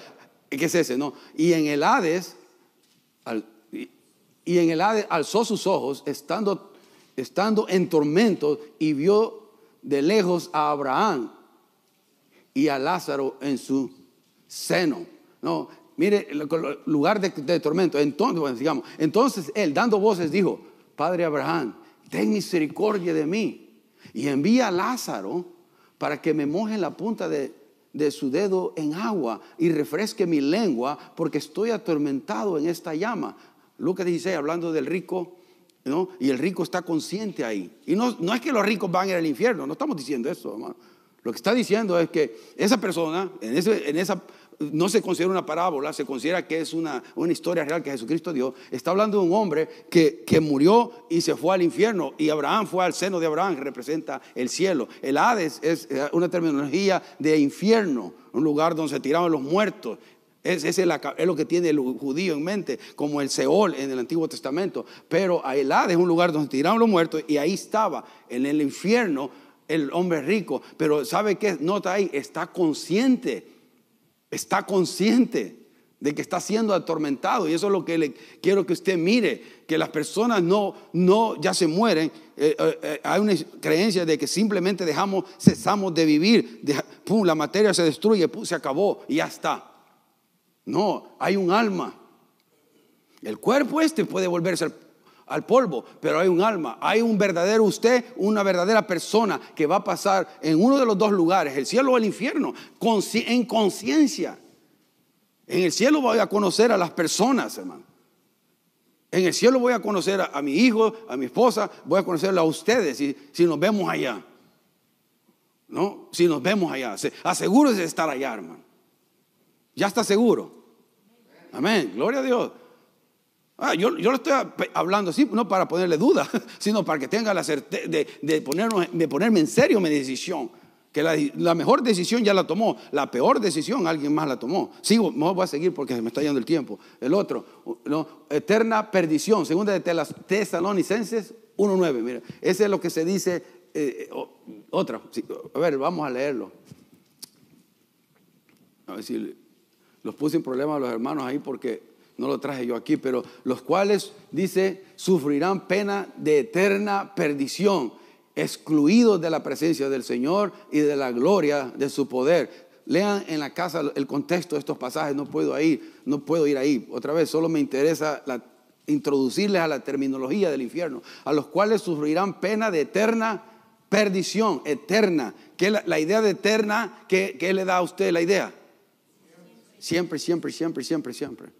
[0.50, 0.98] ¿Qué es ese?
[0.98, 1.14] No.
[1.36, 2.36] Y en el Hades,
[3.72, 6.72] y, en el Hades alzó sus ojos, estando,
[7.16, 9.50] estando en tormento, y vio
[9.82, 11.32] de lejos a Abraham
[12.54, 13.92] y a Lázaro en su
[14.48, 15.06] seno.
[15.42, 16.48] No, mire, el
[16.86, 18.00] lugar de, tormento.
[18.00, 20.62] Entonces, digamos, entonces él, dando voces, dijo:
[20.96, 21.76] Padre Abraham,
[22.10, 23.70] ten misericordia de mí
[24.14, 25.46] y envía a Lázaro
[25.98, 27.54] para que me moje la punta de,
[27.92, 33.36] de su dedo en agua y refresque mi lengua porque estoy atormentado en esta llama.
[33.78, 35.36] Lucas 16, hablando del rico,
[35.84, 36.10] ¿no?
[36.18, 37.78] Y el rico está consciente ahí.
[37.86, 40.78] Y no, no es que los ricos van al infierno, no estamos diciendo eso, hermano.
[41.24, 44.22] Lo que está diciendo es que esa persona, en, ese, en esa
[44.60, 48.34] no se considera una parábola, se considera que es una, una historia real que Jesucristo
[48.34, 48.54] dio.
[48.72, 52.68] Está hablando de un hombre que, que, murió y se fue al infierno y Abraham
[52.68, 54.90] fue al seno de Abraham, que representa el cielo.
[55.02, 59.98] El Hades es eh, una terminología de infierno, un lugar donde se tiraban los muertos.
[60.44, 60.88] Es, es, es,
[61.26, 64.86] lo que tiene el judío en mente, como el Seol en el Antiguo Testamento.
[65.08, 68.46] Pero el Hades es un lugar donde se tiraban los muertos y ahí estaba, en
[68.46, 69.30] el infierno,
[69.70, 70.62] el hombre rico.
[70.76, 71.58] Pero ¿sabe qué?
[71.60, 73.59] Nota ahí, está consciente
[74.32, 75.60] está consciente
[76.00, 79.64] de que está siendo atormentado y eso es lo que le quiero que usted mire,
[79.68, 84.18] que las personas no, no ya se mueren, eh, eh, eh, hay una creencia de
[84.18, 86.62] que simplemente dejamos, cesamos de vivir,
[87.04, 89.66] pum, la materia se destruye, pum, se acabó y ya está.
[90.66, 91.96] No, hay un alma.
[93.22, 94.70] El cuerpo este puede volverse
[95.30, 99.78] al, polvo, pero hay un alma, hay un verdadero usted, una verdadera persona que va
[99.78, 102.54] a pasar en uno de los dos lugares, el cielo o el infierno,
[103.14, 104.38] en conciencia.
[105.48, 107.84] En el cielo voy a conocer a las personas, hermano.
[109.12, 112.42] En el cielo voy a conocer a, mi hijo, a mi esposa, voy a conocerla
[112.42, 114.24] a ustedes si, si nos vemos allá.
[115.68, 116.10] ¿No?
[116.12, 116.96] Si nos vemos allá.
[117.24, 118.60] Asegúrese de estar allá, hermano.
[119.76, 120.52] Ya está seguro.
[121.52, 121.94] Amén.
[121.96, 122.52] Gloria a Dios.
[123.60, 124.34] Ah, yo, yo, lo estoy
[124.74, 126.28] hablando así, no para ponerle duda,
[126.60, 128.42] sino para que tenga la certeza de, de,
[128.92, 130.50] de ponerme en serio mi decisión.
[130.92, 134.72] Que la, mejor decisión ya la tomó, la peor decisión alguien más la tomó.
[134.82, 136.80] Sigo, no voy a seguir porque me está yendo el tiempo.
[137.00, 137.46] El otro,
[137.86, 142.02] no, eterna perdición, segunda de Tesalonicenses 1.9.
[142.02, 143.44] Mira, ese es lo que se dice.
[143.72, 144.10] Eh,
[144.72, 145.00] otra,
[145.54, 146.52] a ver, vamos a leerlo.
[148.88, 149.38] A ver si
[150.02, 151.89] los puse en problemas los hermanos ahí porque
[152.20, 157.94] no lo traje yo aquí, pero los cuales, dice, sufrirán pena de eterna perdición,
[158.36, 162.68] excluidos de la presencia del Señor y de la gloria de su poder.
[162.86, 166.58] Lean en la casa el contexto de estos pasajes, no puedo ir, no puedo ir
[166.58, 166.88] ahí.
[166.92, 168.22] Otra vez, solo me interesa
[168.88, 173.44] introducirles a la terminología del infierno, a los cuales sufrirán pena de eterna
[173.88, 175.34] perdición, eterna.
[175.56, 178.54] ¿Qué la, la idea de eterna, ¿qué, ¿qué le da a usted la idea?
[179.78, 181.59] Siempre, siempre, siempre, siempre, siempre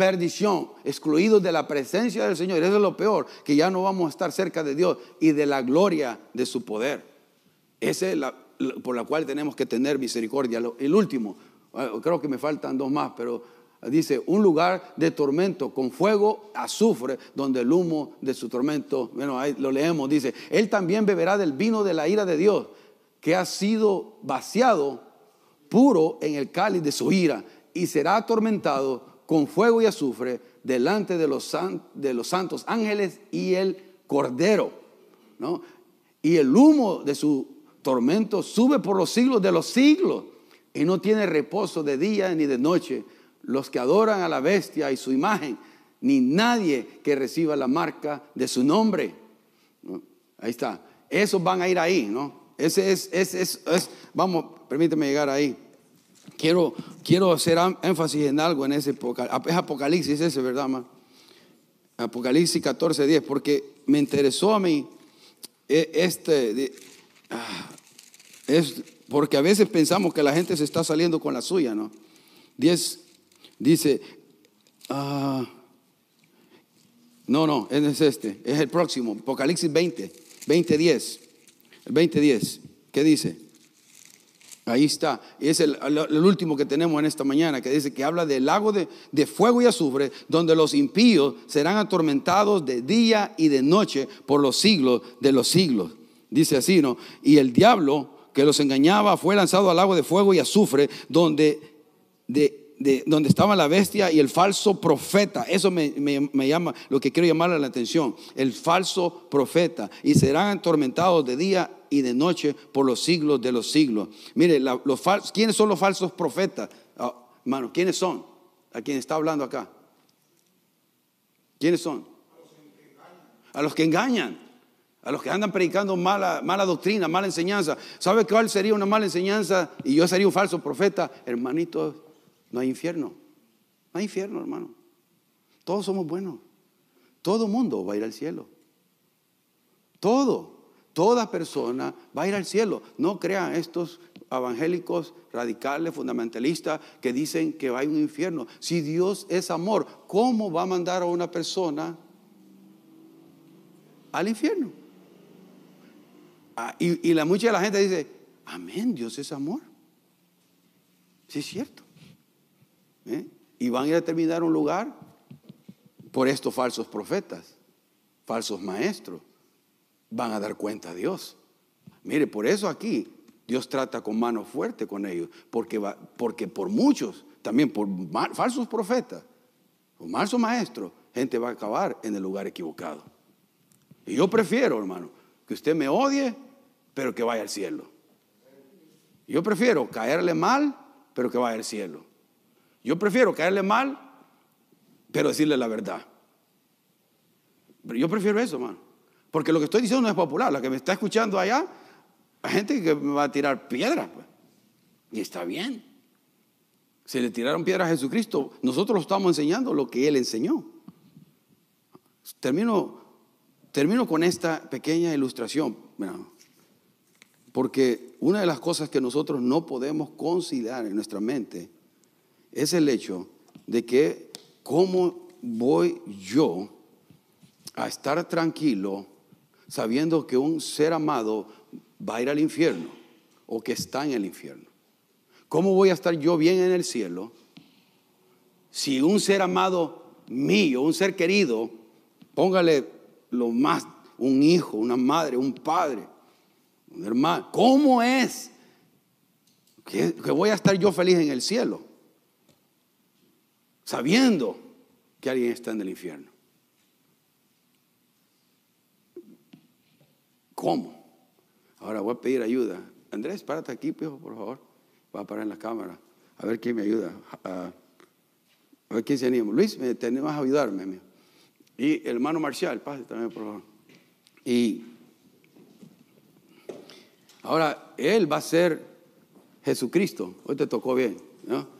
[0.00, 2.62] perdición, excluidos de la presencia del Señor.
[2.62, 5.44] Eso es lo peor, que ya no vamos a estar cerca de Dios y de
[5.44, 7.04] la gloria de su poder.
[7.78, 8.18] Esa es
[8.82, 10.58] por la cual tenemos que tener misericordia.
[10.78, 11.36] El último,
[11.74, 13.42] ah, creo que me faltan dos más, pero
[13.82, 19.38] dice, un lugar de tormento con fuego, azufre, donde el humo de su tormento, bueno,
[19.38, 22.68] ahí lo leemos, dice, él también beberá del vino de la ira de Dios,
[23.20, 25.02] que ha sido vaciado
[25.68, 27.44] puro en el cáliz de su ira,
[27.74, 31.56] y será atormentado con fuego y azufre delante de los,
[31.94, 33.76] de los santos ángeles y el
[34.08, 34.72] cordero.
[35.38, 35.62] ¿no?
[36.20, 37.46] Y el humo de su
[37.80, 40.24] tormento sube por los siglos de los siglos
[40.74, 43.04] y no tiene reposo de día ni de noche
[43.42, 45.56] los que adoran a la bestia y su imagen,
[46.00, 49.14] ni nadie que reciba la marca de su nombre.
[50.38, 50.84] Ahí está.
[51.08, 52.34] Esos van a ir ahí, ¿no?
[52.58, 55.56] Ese es, ese es, es, vamos, permíteme llegar ahí.
[56.40, 56.74] Quiero,
[57.04, 60.68] quiero hacer énfasis en algo en ese es Apocalipsis ese, ¿verdad,
[61.98, 64.88] Apocalipsis 14, 10, porque me interesó a mí
[65.68, 66.72] eh, este,
[67.28, 67.68] ah,
[68.46, 71.92] es porque a veces pensamos que la gente se está saliendo con la suya, ¿no?
[72.56, 73.00] 10
[73.58, 74.00] dice,
[74.88, 75.46] ah,
[77.26, 80.10] no, no, es este, es el próximo, Apocalipsis 20,
[80.46, 81.20] 20, 10,
[81.84, 82.60] el 20, 10,
[82.92, 83.49] ¿qué dice?
[84.72, 85.20] Ahí está.
[85.38, 85.76] Es el,
[86.24, 89.60] último que tenemos en esta mañana, que dice que habla del lago de, de, fuego
[89.62, 95.02] y azufre, donde los impíos serán atormentados de día y de noche por los siglos
[95.20, 95.92] de los siglos.
[96.30, 96.96] Dice así, ¿no?
[97.22, 101.60] Y el diablo que los engañaba fue lanzado al lago de fuego y azufre, donde
[102.28, 105.42] de, de donde estaba la bestia y el falso profeta.
[105.42, 105.92] Eso me,
[106.48, 109.90] llama, lo que quiero llamarle la atención, el falso profeta.
[110.02, 114.08] Y serán atormentados de día y de noche por los siglos de los siglos.
[114.34, 115.02] Mire, los
[115.32, 116.70] ¿quiénes son los falsos profetas?
[117.44, 118.24] Hermano, ¿quiénes son?
[118.72, 119.68] A quien está hablando acá.
[121.58, 122.06] ¿Quiénes son?
[123.52, 124.40] A los que engañan.
[125.02, 127.76] A los que andan predicando mala, mala doctrina, mala enseñanza.
[127.98, 129.70] ¿Sabe cuál sería una mala enseñanza?
[129.84, 131.10] Y yo sería un falso profeta.
[131.26, 132.09] Hermanito,
[132.50, 133.14] no hay infierno.
[133.92, 134.70] No hay infierno, hermano.
[135.64, 136.36] Todos somos buenos.
[137.22, 138.48] Todo mundo va a ir al cielo.
[139.98, 140.58] Todo.
[140.92, 142.82] Toda persona va a ir al cielo.
[142.98, 148.46] No crean estos evangélicos radicales, fundamentalistas, que dicen que a un infierno.
[148.58, 151.96] Si Dios es amor, ¿cómo va a mandar a una persona
[154.12, 154.72] al infierno?
[156.56, 158.06] Ah, y, la mucha de la gente dice,
[158.44, 159.60] amén, Dios es amor.
[161.28, 161.82] Sí es cierto.
[163.10, 163.26] ¿Eh?
[163.58, 164.94] Y van a ir a terminar un lugar
[166.10, 167.56] por estos falsos profetas,
[168.24, 169.20] falsos maestros.
[170.10, 171.36] Van a dar cuenta a Dios.
[172.02, 173.06] Mire, por eso aquí
[173.46, 175.80] Dios trata con mano fuerte con ellos, porque,
[176.16, 177.88] porque por muchos, también por
[178.32, 179.24] falsos profetas,
[179.98, 183.04] o falsos maestros, gente va a acabar en el lugar equivocado.
[184.06, 185.10] Y yo prefiero, hermano,
[185.46, 186.34] que usted me odie,
[186.94, 187.90] pero que vaya al cielo.
[189.26, 190.76] Yo prefiero caerle mal,
[191.14, 192.09] pero que vaya al cielo.
[192.82, 193.98] Yo prefiero caerle mal,
[195.12, 196.06] pero decirle la verdad.
[197.86, 198.78] Pero yo prefiero eso, hermano.
[199.30, 200.52] Porque lo que estoy diciendo no es popular.
[200.52, 201.66] La que me está escuchando allá,
[202.42, 204.08] hay gente que me va a tirar piedras.
[204.12, 204.26] Pues.
[205.12, 205.84] Y está bien.
[207.04, 210.64] Si le tiraron piedras a Jesucristo, nosotros lo estamos enseñando lo que Él enseñó.
[212.38, 213.00] Termino,
[213.72, 215.76] termino con esta pequeña ilustración.
[217.52, 221.70] Porque una de las cosas que nosotros no podemos considerar en nuestra mente
[222.52, 223.28] es el hecho
[223.66, 224.30] de que
[224.62, 226.68] cómo voy yo
[227.74, 229.06] a estar tranquilo
[229.68, 231.46] sabiendo que un ser amado
[232.06, 232.90] va a ir al infierno
[233.46, 234.68] o que está en el infierno.
[235.48, 237.32] ¿Cómo voy a estar yo bien en el cielo
[238.70, 241.70] si un ser amado mío, un ser querido,
[242.34, 242.88] póngale
[243.30, 243.86] lo más,
[244.16, 246.06] un hijo, una madre, un padre,
[246.94, 248.50] un hermano, ¿cómo es
[249.84, 251.89] que, que voy a estar yo feliz en el cielo?
[253.90, 254.56] Sabiendo
[255.20, 256.30] que alguien está en el infierno.
[260.54, 260.94] ¿Cómo?
[261.80, 262.80] Ahora voy a pedir ayuda.
[263.10, 264.60] Andrés, párate aquí, por favor.
[265.14, 265.98] Va a parar en la cámara.
[266.38, 267.12] A ver quién me ayuda.
[267.42, 267.72] A,
[268.90, 269.52] ver quién se anima.
[269.52, 271.00] Luis, me tenés a ayudarme.
[271.76, 273.62] Y el hermano Marcial, pase también, por favor.
[274.44, 274.84] Y
[277.42, 278.86] ahora él va a ser
[279.64, 280.36] Jesucristo.
[280.44, 281.79] Hoy te tocó bien, ¿no?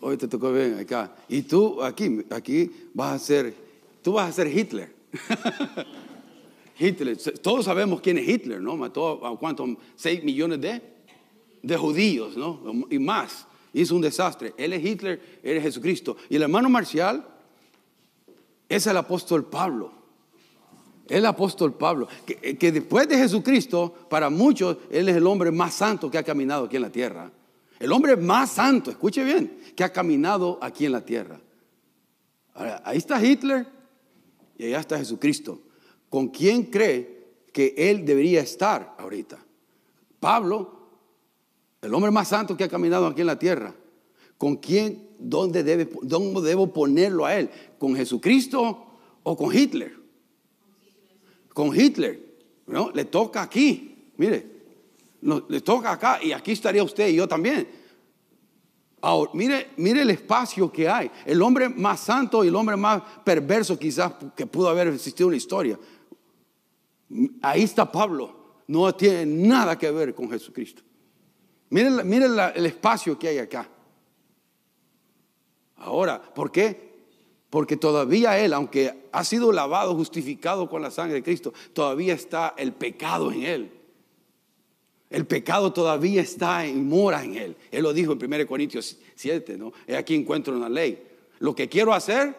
[0.00, 1.14] Hoy te tocó bien acá.
[1.28, 3.54] Y tú aquí, aquí vas a ser,
[4.02, 4.92] tú vas a ser Hitler.
[6.78, 8.76] Hitler, todos sabemos quién es Hitler, ¿no?
[8.76, 10.82] Mató a cuántos, 6 millones de,
[11.62, 12.86] de judíos, ¿no?
[12.88, 13.46] Y más.
[13.74, 14.54] Hizo un desastre.
[14.56, 16.16] Él es Hitler, él es Jesucristo.
[16.30, 17.26] Y el hermano Marcial
[18.68, 19.92] es el apóstol Pablo.
[21.06, 25.74] El apóstol Pablo, que, que después de Jesucristo, para muchos, él es el hombre más
[25.74, 27.30] santo que ha caminado aquí en la tierra.
[27.80, 31.40] El hombre más santo, escuche bien, que ha caminado aquí en la tierra.
[32.84, 33.66] ahí está Hitler
[34.58, 35.62] y allá está Jesucristo.
[36.10, 39.42] ¿Con quién cree que él debería estar ahorita?
[40.20, 40.78] Pablo,
[41.80, 43.74] el hombre más santo que ha caminado aquí en la tierra.
[44.36, 47.48] ¿Con quién, dónde, debe, dónde debo ponerlo a él?
[47.78, 48.88] ¿Con Jesucristo
[49.22, 49.96] o con Hitler?
[51.54, 52.20] Con Hitler.
[52.66, 52.90] ¿no?
[52.90, 54.12] Le toca aquí.
[54.18, 54.49] Mire,
[55.22, 57.68] le toca acá y aquí estaría usted y yo también.
[59.02, 61.10] Ahora, mire, mire el espacio que hay.
[61.24, 65.32] El hombre más santo y el hombre más perverso quizás que pudo haber existido en
[65.32, 65.78] la historia.
[67.42, 68.62] Ahí está Pablo.
[68.66, 70.82] No tiene nada que ver con Jesucristo.
[71.70, 73.68] Mire, mire el espacio que hay acá.
[75.76, 76.90] Ahora, ¿por qué?
[77.48, 82.54] Porque todavía él, aunque ha sido lavado, justificado con la sangre de Cristo, todavía está
[82.56, 83.79] el pecado en él.
[85.10, 87.56] El pecado todavía está y mora en él.
[87.72, 89.72] Él lo dijo en 1 Corintios 7, ¿no?
[89.98, 91.02] Aquí encuentro una ley.
[91.40, 92.36] Lo que quiero hacer,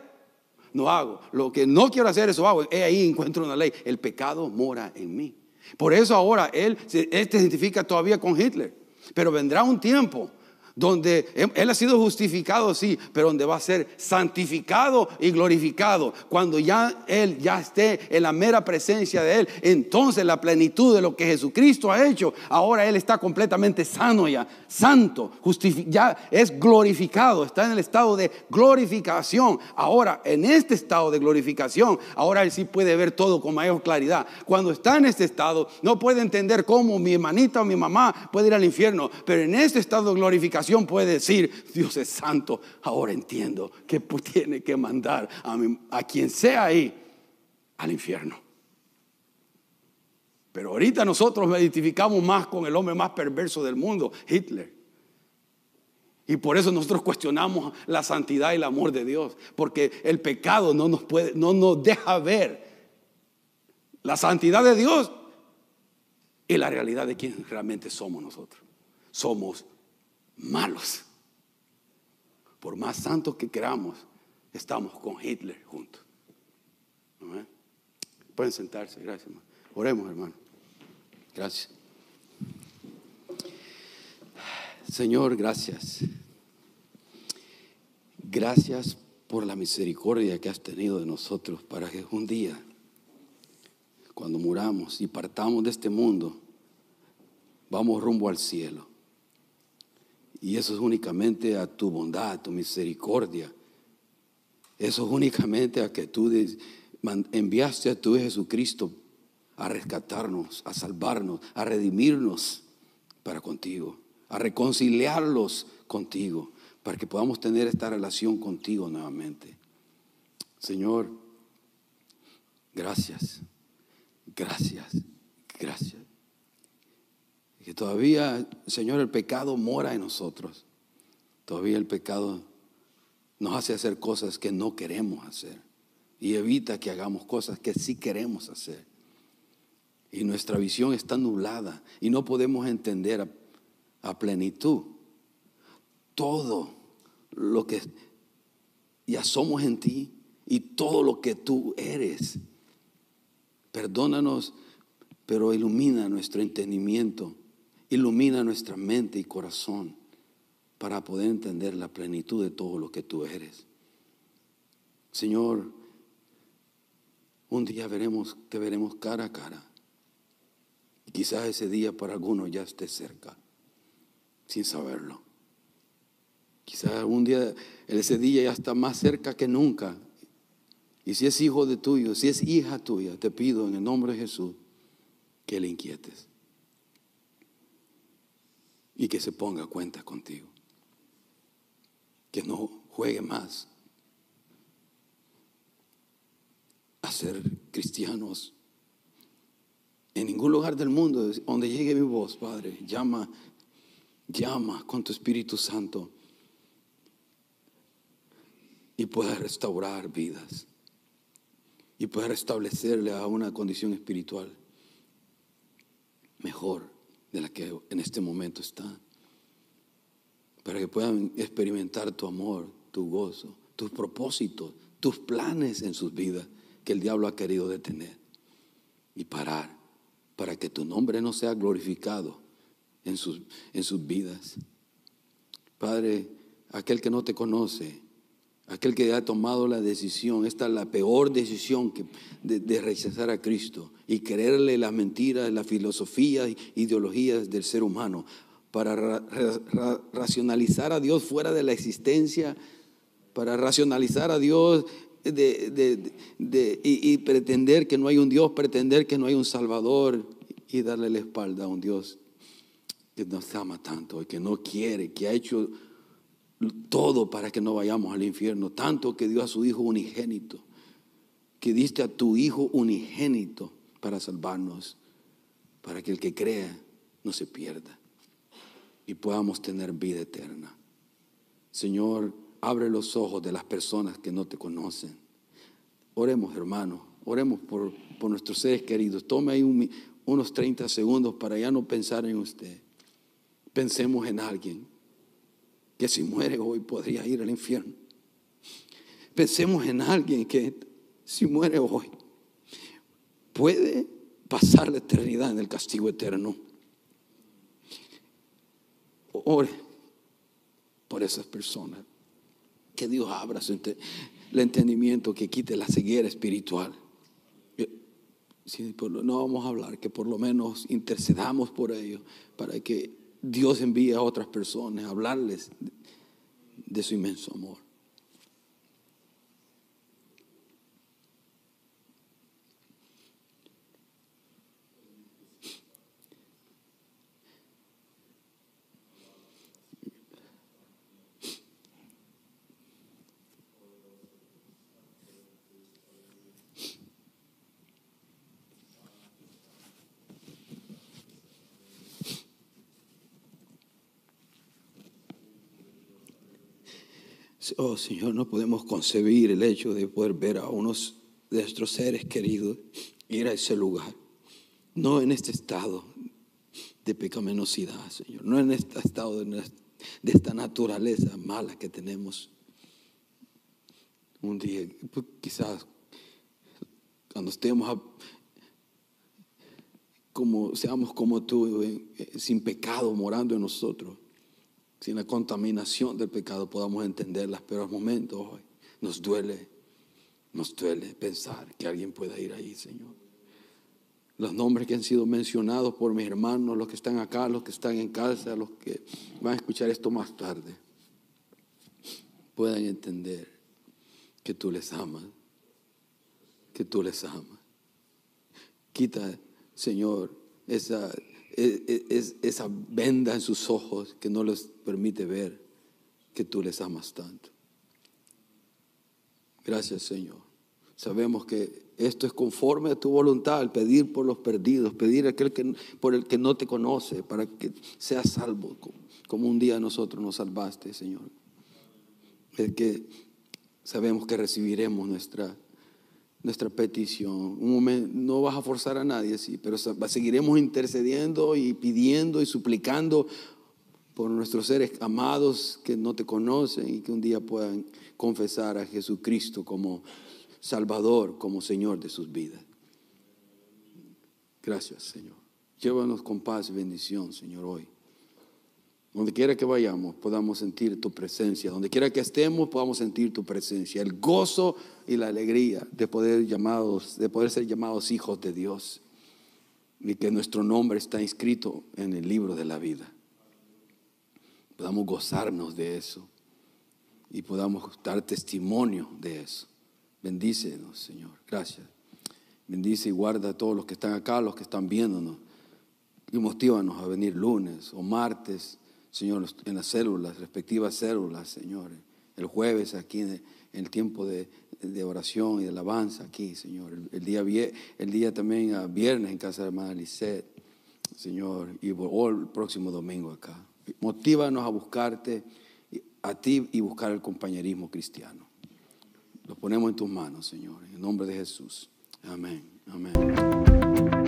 [0.71, 1.19] no hago.
[1.33, 2.65] Lo que no quiero hacer, eso hago.
[2.71, 3.73] ahí encuentro una ley.
[3.83, 5.35] El pecado mora en mí.
[5.77, 8.73] Por eso ahora él se identifica todavía con Hitler.
[9.13, 10.31] Pero vendrá un tiempo
[10.75, 16.13] donde Él ha sido justificado, sí, pero donde va a ser santificado y glorificado.
[16.29, 21.01] Cuando ya Él ya esté en la mera presencia de Él, entonces la plenitud de
[21.01, 25.31] lo que Jesucristo ha hecho, ahora Él está completamente sano ya, santo,
[25.87, 29.59] ya es glorificado, está en el estado de glorificación.
[29.75, 34.25] Ahora, en este estado de glorificación, ahora Él sí puede ver todo con mayor claridad.
[34.45, 38.47] Cuando está en este estado, no puede entender cómo mi hermanita o mi mamá puede
[38.47, 43.11] ir al infierno, pero en este estado de glorificación, puede decir, Dios es santo, ahora
[43.11, 45.27] entiendo que tiene que mandar
[45.89, 46.93] a, quien sea ahí
[47.77, 48.39] al infierno.
[50.51, 54.73] Pero ahorita nosotros nos identificamos más con el hombre más perverso del mundo, Hitler.
[56.27, 60.73] Y por eso nosotros cuestionamos la santidad y el amor de Dios, porque el pecado
[60.73, 61.05] no nos
[61.35, 62.71] no nos deja ver
[64.03, 65.11] la santidad de Dios
[66.47, 68.61] y la realidad de quién realmente somos nosotros.
[69.11, 69.65] Somos
[70.41, 71.03] malos.
[72.59, 73.97] Por más santos que queramos,
[74.53, 76.01] estamos con Hitler juntos.
[78.35, 79.27] Pueden sentarse, gracias.
[79.27, 79.45] Hermano.
[79.75, 80.33] Oremos, hermano.
[81.35, 81.69] Gracias.
[84.89, 85.99] Señor, gracias.
[88.23, 92.61] Gracias por la misericordia que has tenido de nosotros para que un día,
[94.13, 96.35] cuando muramos y partamos de este mundo,
[97.69, 98.90] vamos rumbo al cielo.
[100.41, 103.53] Y eso es únicamente a tu bondad, a tu misericordia.
[104.79, 106.31] Eso es únicamente a que tú
[107.31, 108.91] enviaste a tu Jesucristo
[109.55, 112.63] a rescatarnos, a salvarnos, a redimirnos
[113.21, 119.55] para contigo, a reconciliarlos contigo, para que podamos tener esta relación contigo nuevamente.
[120.57, 121.11] Señor,
[122.73, 123.41] gracias,
[124.35, 124.97] gracias,
[125.59, 126.00] gracias
[127.61, 130.65] que todavía, Señor, el pecado mora en nosotros.
[131.45, 132.41] Todavía el pecado
[133.39, 135.61] nos hace hacer cosas que no queremos hacer
[136.19, 138.85] y evita que hagamos cosas que sí queremos hacer.
[140.11, 143.27] Y nuestra visión está nublada y no podemos entender a,
[144.01, 144.83] a plenitud
[146.15, 146.73] todo
[147.31, 147.81] lo que
[149.07, 150.11] ya somos en ti
[150.45, 152.39] y todo lo que tú eres.
[153.71, 154.53] Perdónanos,
[155.25, 157.35] pero ilumina nuestro entendimiento
[157.91, 159.97] Ilumina nuestra mente y corazón
[160.77, 163.65] para poder entender la plenitud de todo lo que tú eres.
[165.11, 165.69] Señor,
[167.49, 169.69] un día veremos, te veremos cara a cara.
[171.05, 173.37] Y quizás ese día para algunos ya esté cerca,
[174.47, 175.21] sin saberlo.
[176.63, 177.53] Quizás un día,
[177.89, 179.97] ese día ya está más cerca que nunca.
[181.03, 184.13] Y si es hijo de tuyo, si es hija tuya, te pido en el nombre
[184.13, 184.55] de Jesús
[185.45, 186.30] que le inquietes
[189.01, 190.47] y que se ponga cuenta contigo.
[192.29, 193.67] Que no juegue más
[197.01, 197.41] a ser
[197.71, 198.53] cristianos.
[200.13, 203.27] En ningún lugar del mundo donde llegue mi voz, Padre, llama,
[204.27, 206.11] llama con tu Espíritu Santo
[208.97, 210.67] y pueda restaurar vidas
[211.97, 214.55] y pueda restablecerle a una condición espiritual
[216.37, 217.00] mejor
[217.31, 218.99] de la que en este momento está.
[220.63, 226.47] Para que puedan experimentar tu amor, tu gozo, tus propósitos, tus planes en sus vidas
[226.83, 228.15] que el diablo ha querido detener
[229.15, 229.75] y parar
[230.35, 232.39] para que tu nombre no sea glorificado
[233.05, 233.41] en sus,
[233.73, 234.55] en sus vidas.
[235.77, 236.27] Padre,
[236.71, 238.00] aquel que no te conoce,
[238.71, 242.05] aquel que ha tomado la decisión, esta es la peor decisión que,
[242.41, 248.25] de, rechazar a Cristo y creerle las mentiras, las filosofías, ideologías del ser humano,
[248.71, 249.19] para
[250.13, 252.55] racionalizar a Dios fuera de la existencia,
[253.33, 254.85] para racionalizar a Dios
[255.25, 260.25] y, pretender que no hay un Dios, pretender que no hay un Salvador
[260.69, 262.19] y darle la espalda a un Dios
[263.15, 265.69] que nos ama tanto y que no quiere, que ha hecho
[266.69, 270.59] todo para que no vayamos al infierno, tanto que dio a su Hijo unigénito,
[271.59, 274.97] que diste a tu Hijo unigénito para salvarnos,
[275.81, 276.77] para que el que crea
[277.23, 277.97] no se pierda
[279.07, 280.75] y podamos tener vida eterna.
[281.71, 285.17] Señor, abre los ojos de las personas que no te conocen.
[286.13, 289.25] Oremos, hermano, oremos por, por nuestros seres queridos.
[289.25, 289.89] Tome ahí
[290.25, 292.79] unos 30 segundos para ya no pensar en usted.
[293.73, 294.90] Pensemos en alguien
[296.01, 297.93] que si muere hoy podría ir al infierno.
[299.35, 300.73] Pensemos en alguien que
[301.23, 302.09] si muere hoy
[303.53, 304.07] puede
[304.47, 306.55] pasar la eternidad en el castigo eterno.
[309.31, 309.69] Ore
[311.07, 311.99] por esas personas.
[312.95, 316.95] Que Dios abra su el entendimiento, que quite la ceguera espiritual.
[318.97, 322.21] no vamos a hablar, que por lo menos intercedamos por ellos
[322.55, 325.71] para que Dios envíe a otras personas a hablarles
[326.85, 327.77] de su inmenso amor.
[357.77, 361.15] Oh Señor, no podemos concebir el hecho de poder ver a unos
[361.49, 362.77] de nuestros seres queridos
[363.29, 364.13] ir a ese lugar.
[364.95, 366.05] No en este estado
[367.05, 368.43] de pecaminosidad, Señor.
[368.43, 369.63] No en este estado de,
[370.23, 372.49] esta naturaleza mala que tenemos.
[374.41, 375.85] Un día, pues, quizás
[377.31, 377.99] cuando estemos
[380.33, 384.17] como seamos como tú, eh, sin pecado morando en nosotros
[385.01, 388.61] sin la contaminación del pecado podamos entenderlas, pero al momento hoy
[389.01, 389.67] nos duele,
[390.53, 393.15] nos duele pensar que alguien pueda ir ahí, Señor.
[394.37, 397.71] Los nombres que han sido mencionados por mis hermanos, los que están acá, los que
[397.71, 399.01] están en casa, los que
[399.41, 400.75] van a escuchar esto más tarde,
[402.53, 403.47] puedan entender
[404.43, 405.23] que tú les amas,
[406.73, 407.59] que tú les amas.
[408.93, 409.35] Quita,
[409.73, 410.31] Señor,
[410.67, 411.11] esa
[411.55, 415.61] es, esa venda en sus ojos que no les permite ver
[416.33, 417.49] que tú les amas tanto.
[419.63, 420.37] Gracias Señor.
[420.95, 425.51] Sabemos que esto es conforme a tu voluntad, el pedir por los perdidos, pedir aquel
[425.51, 428.77] que, por el que no te conoce, para que sea salvo,
[429.27, 431.29] como un día nosotros nos salvaste, Señor.
[432.57, 433.03] Es que
[433.83, 435.55] sabemos que recibiremos nuestra
[436.43, 437.31] nuestra petición.
[437.31, 442.45] Un momento, no vas a forzar a nadie, sí, pero seguiremos intercediendo y pidiendo y
[442.45, 443.27] suplicando
[444.13, 447.85] por nuestros seres amados que no te conocen y que un día puedan
[448.17, 450.03] confesar a Jesucristo como
[450.59, 452.61] Salvador, como Señor de sus vidas.
[454.61, 455.35] Gracias, Señor.
[455.79, 457.90] Llévanos con paz y bendición, Señor, hoy.
[459.13, 461.69] Donde quiera que vayamos, podamos sentir tu presencia.
[461.69, 464.01] Donde quiera que estemos, podamos sentir tu presencia.
[464.01, 469.01] El gozo y la alegría de poder, llamados, de poder ser llamados hijos de Dios.
[469.99, 473.11] Y que nuestro nombre está inscrito en el libro de la vida.
[474.77, 476.25] Podamos gozarnos de eso.
[477.29, 479.67] Y podamos dar testimonio de eso.
[480.23, 481.31] Bendícenos, Señor.
[481.47, 481.85] Gracias.
[482.67, 485.35] Bendice y guarda a todos los que están acá, los que están viéndonos.
[486.31, 488.77] Y motívanos a venir lunes o martes
[489.11, 491.91] Señor, en las células, respectivas células, Señor.
[492.37, 493.43] El jueves aquí en
[493.73, 494.47] el tiempo de,
[495.03, 496.93] oración y de alabanza aquí, Señor.
[497.11, 497.43] El, día,
[497.97, 500.45] el día también a viernes en casa de hermana Lisset,
[501.15, 501.69] Señor.
[501.81, 503.55] Y el próximo domingo acá.
[503.99, 505.43] Motívanos a buscarte
[506.21, 508.47] a ti y buscar el compañerismo cristiano.
[509.45, 510.83] Lo ponemos en tus manos, Señor.
[510.85, 511.89] En el nombre de Jesús.
[512.23, 512.63] Amén.
[512.87, 514.20] Amén.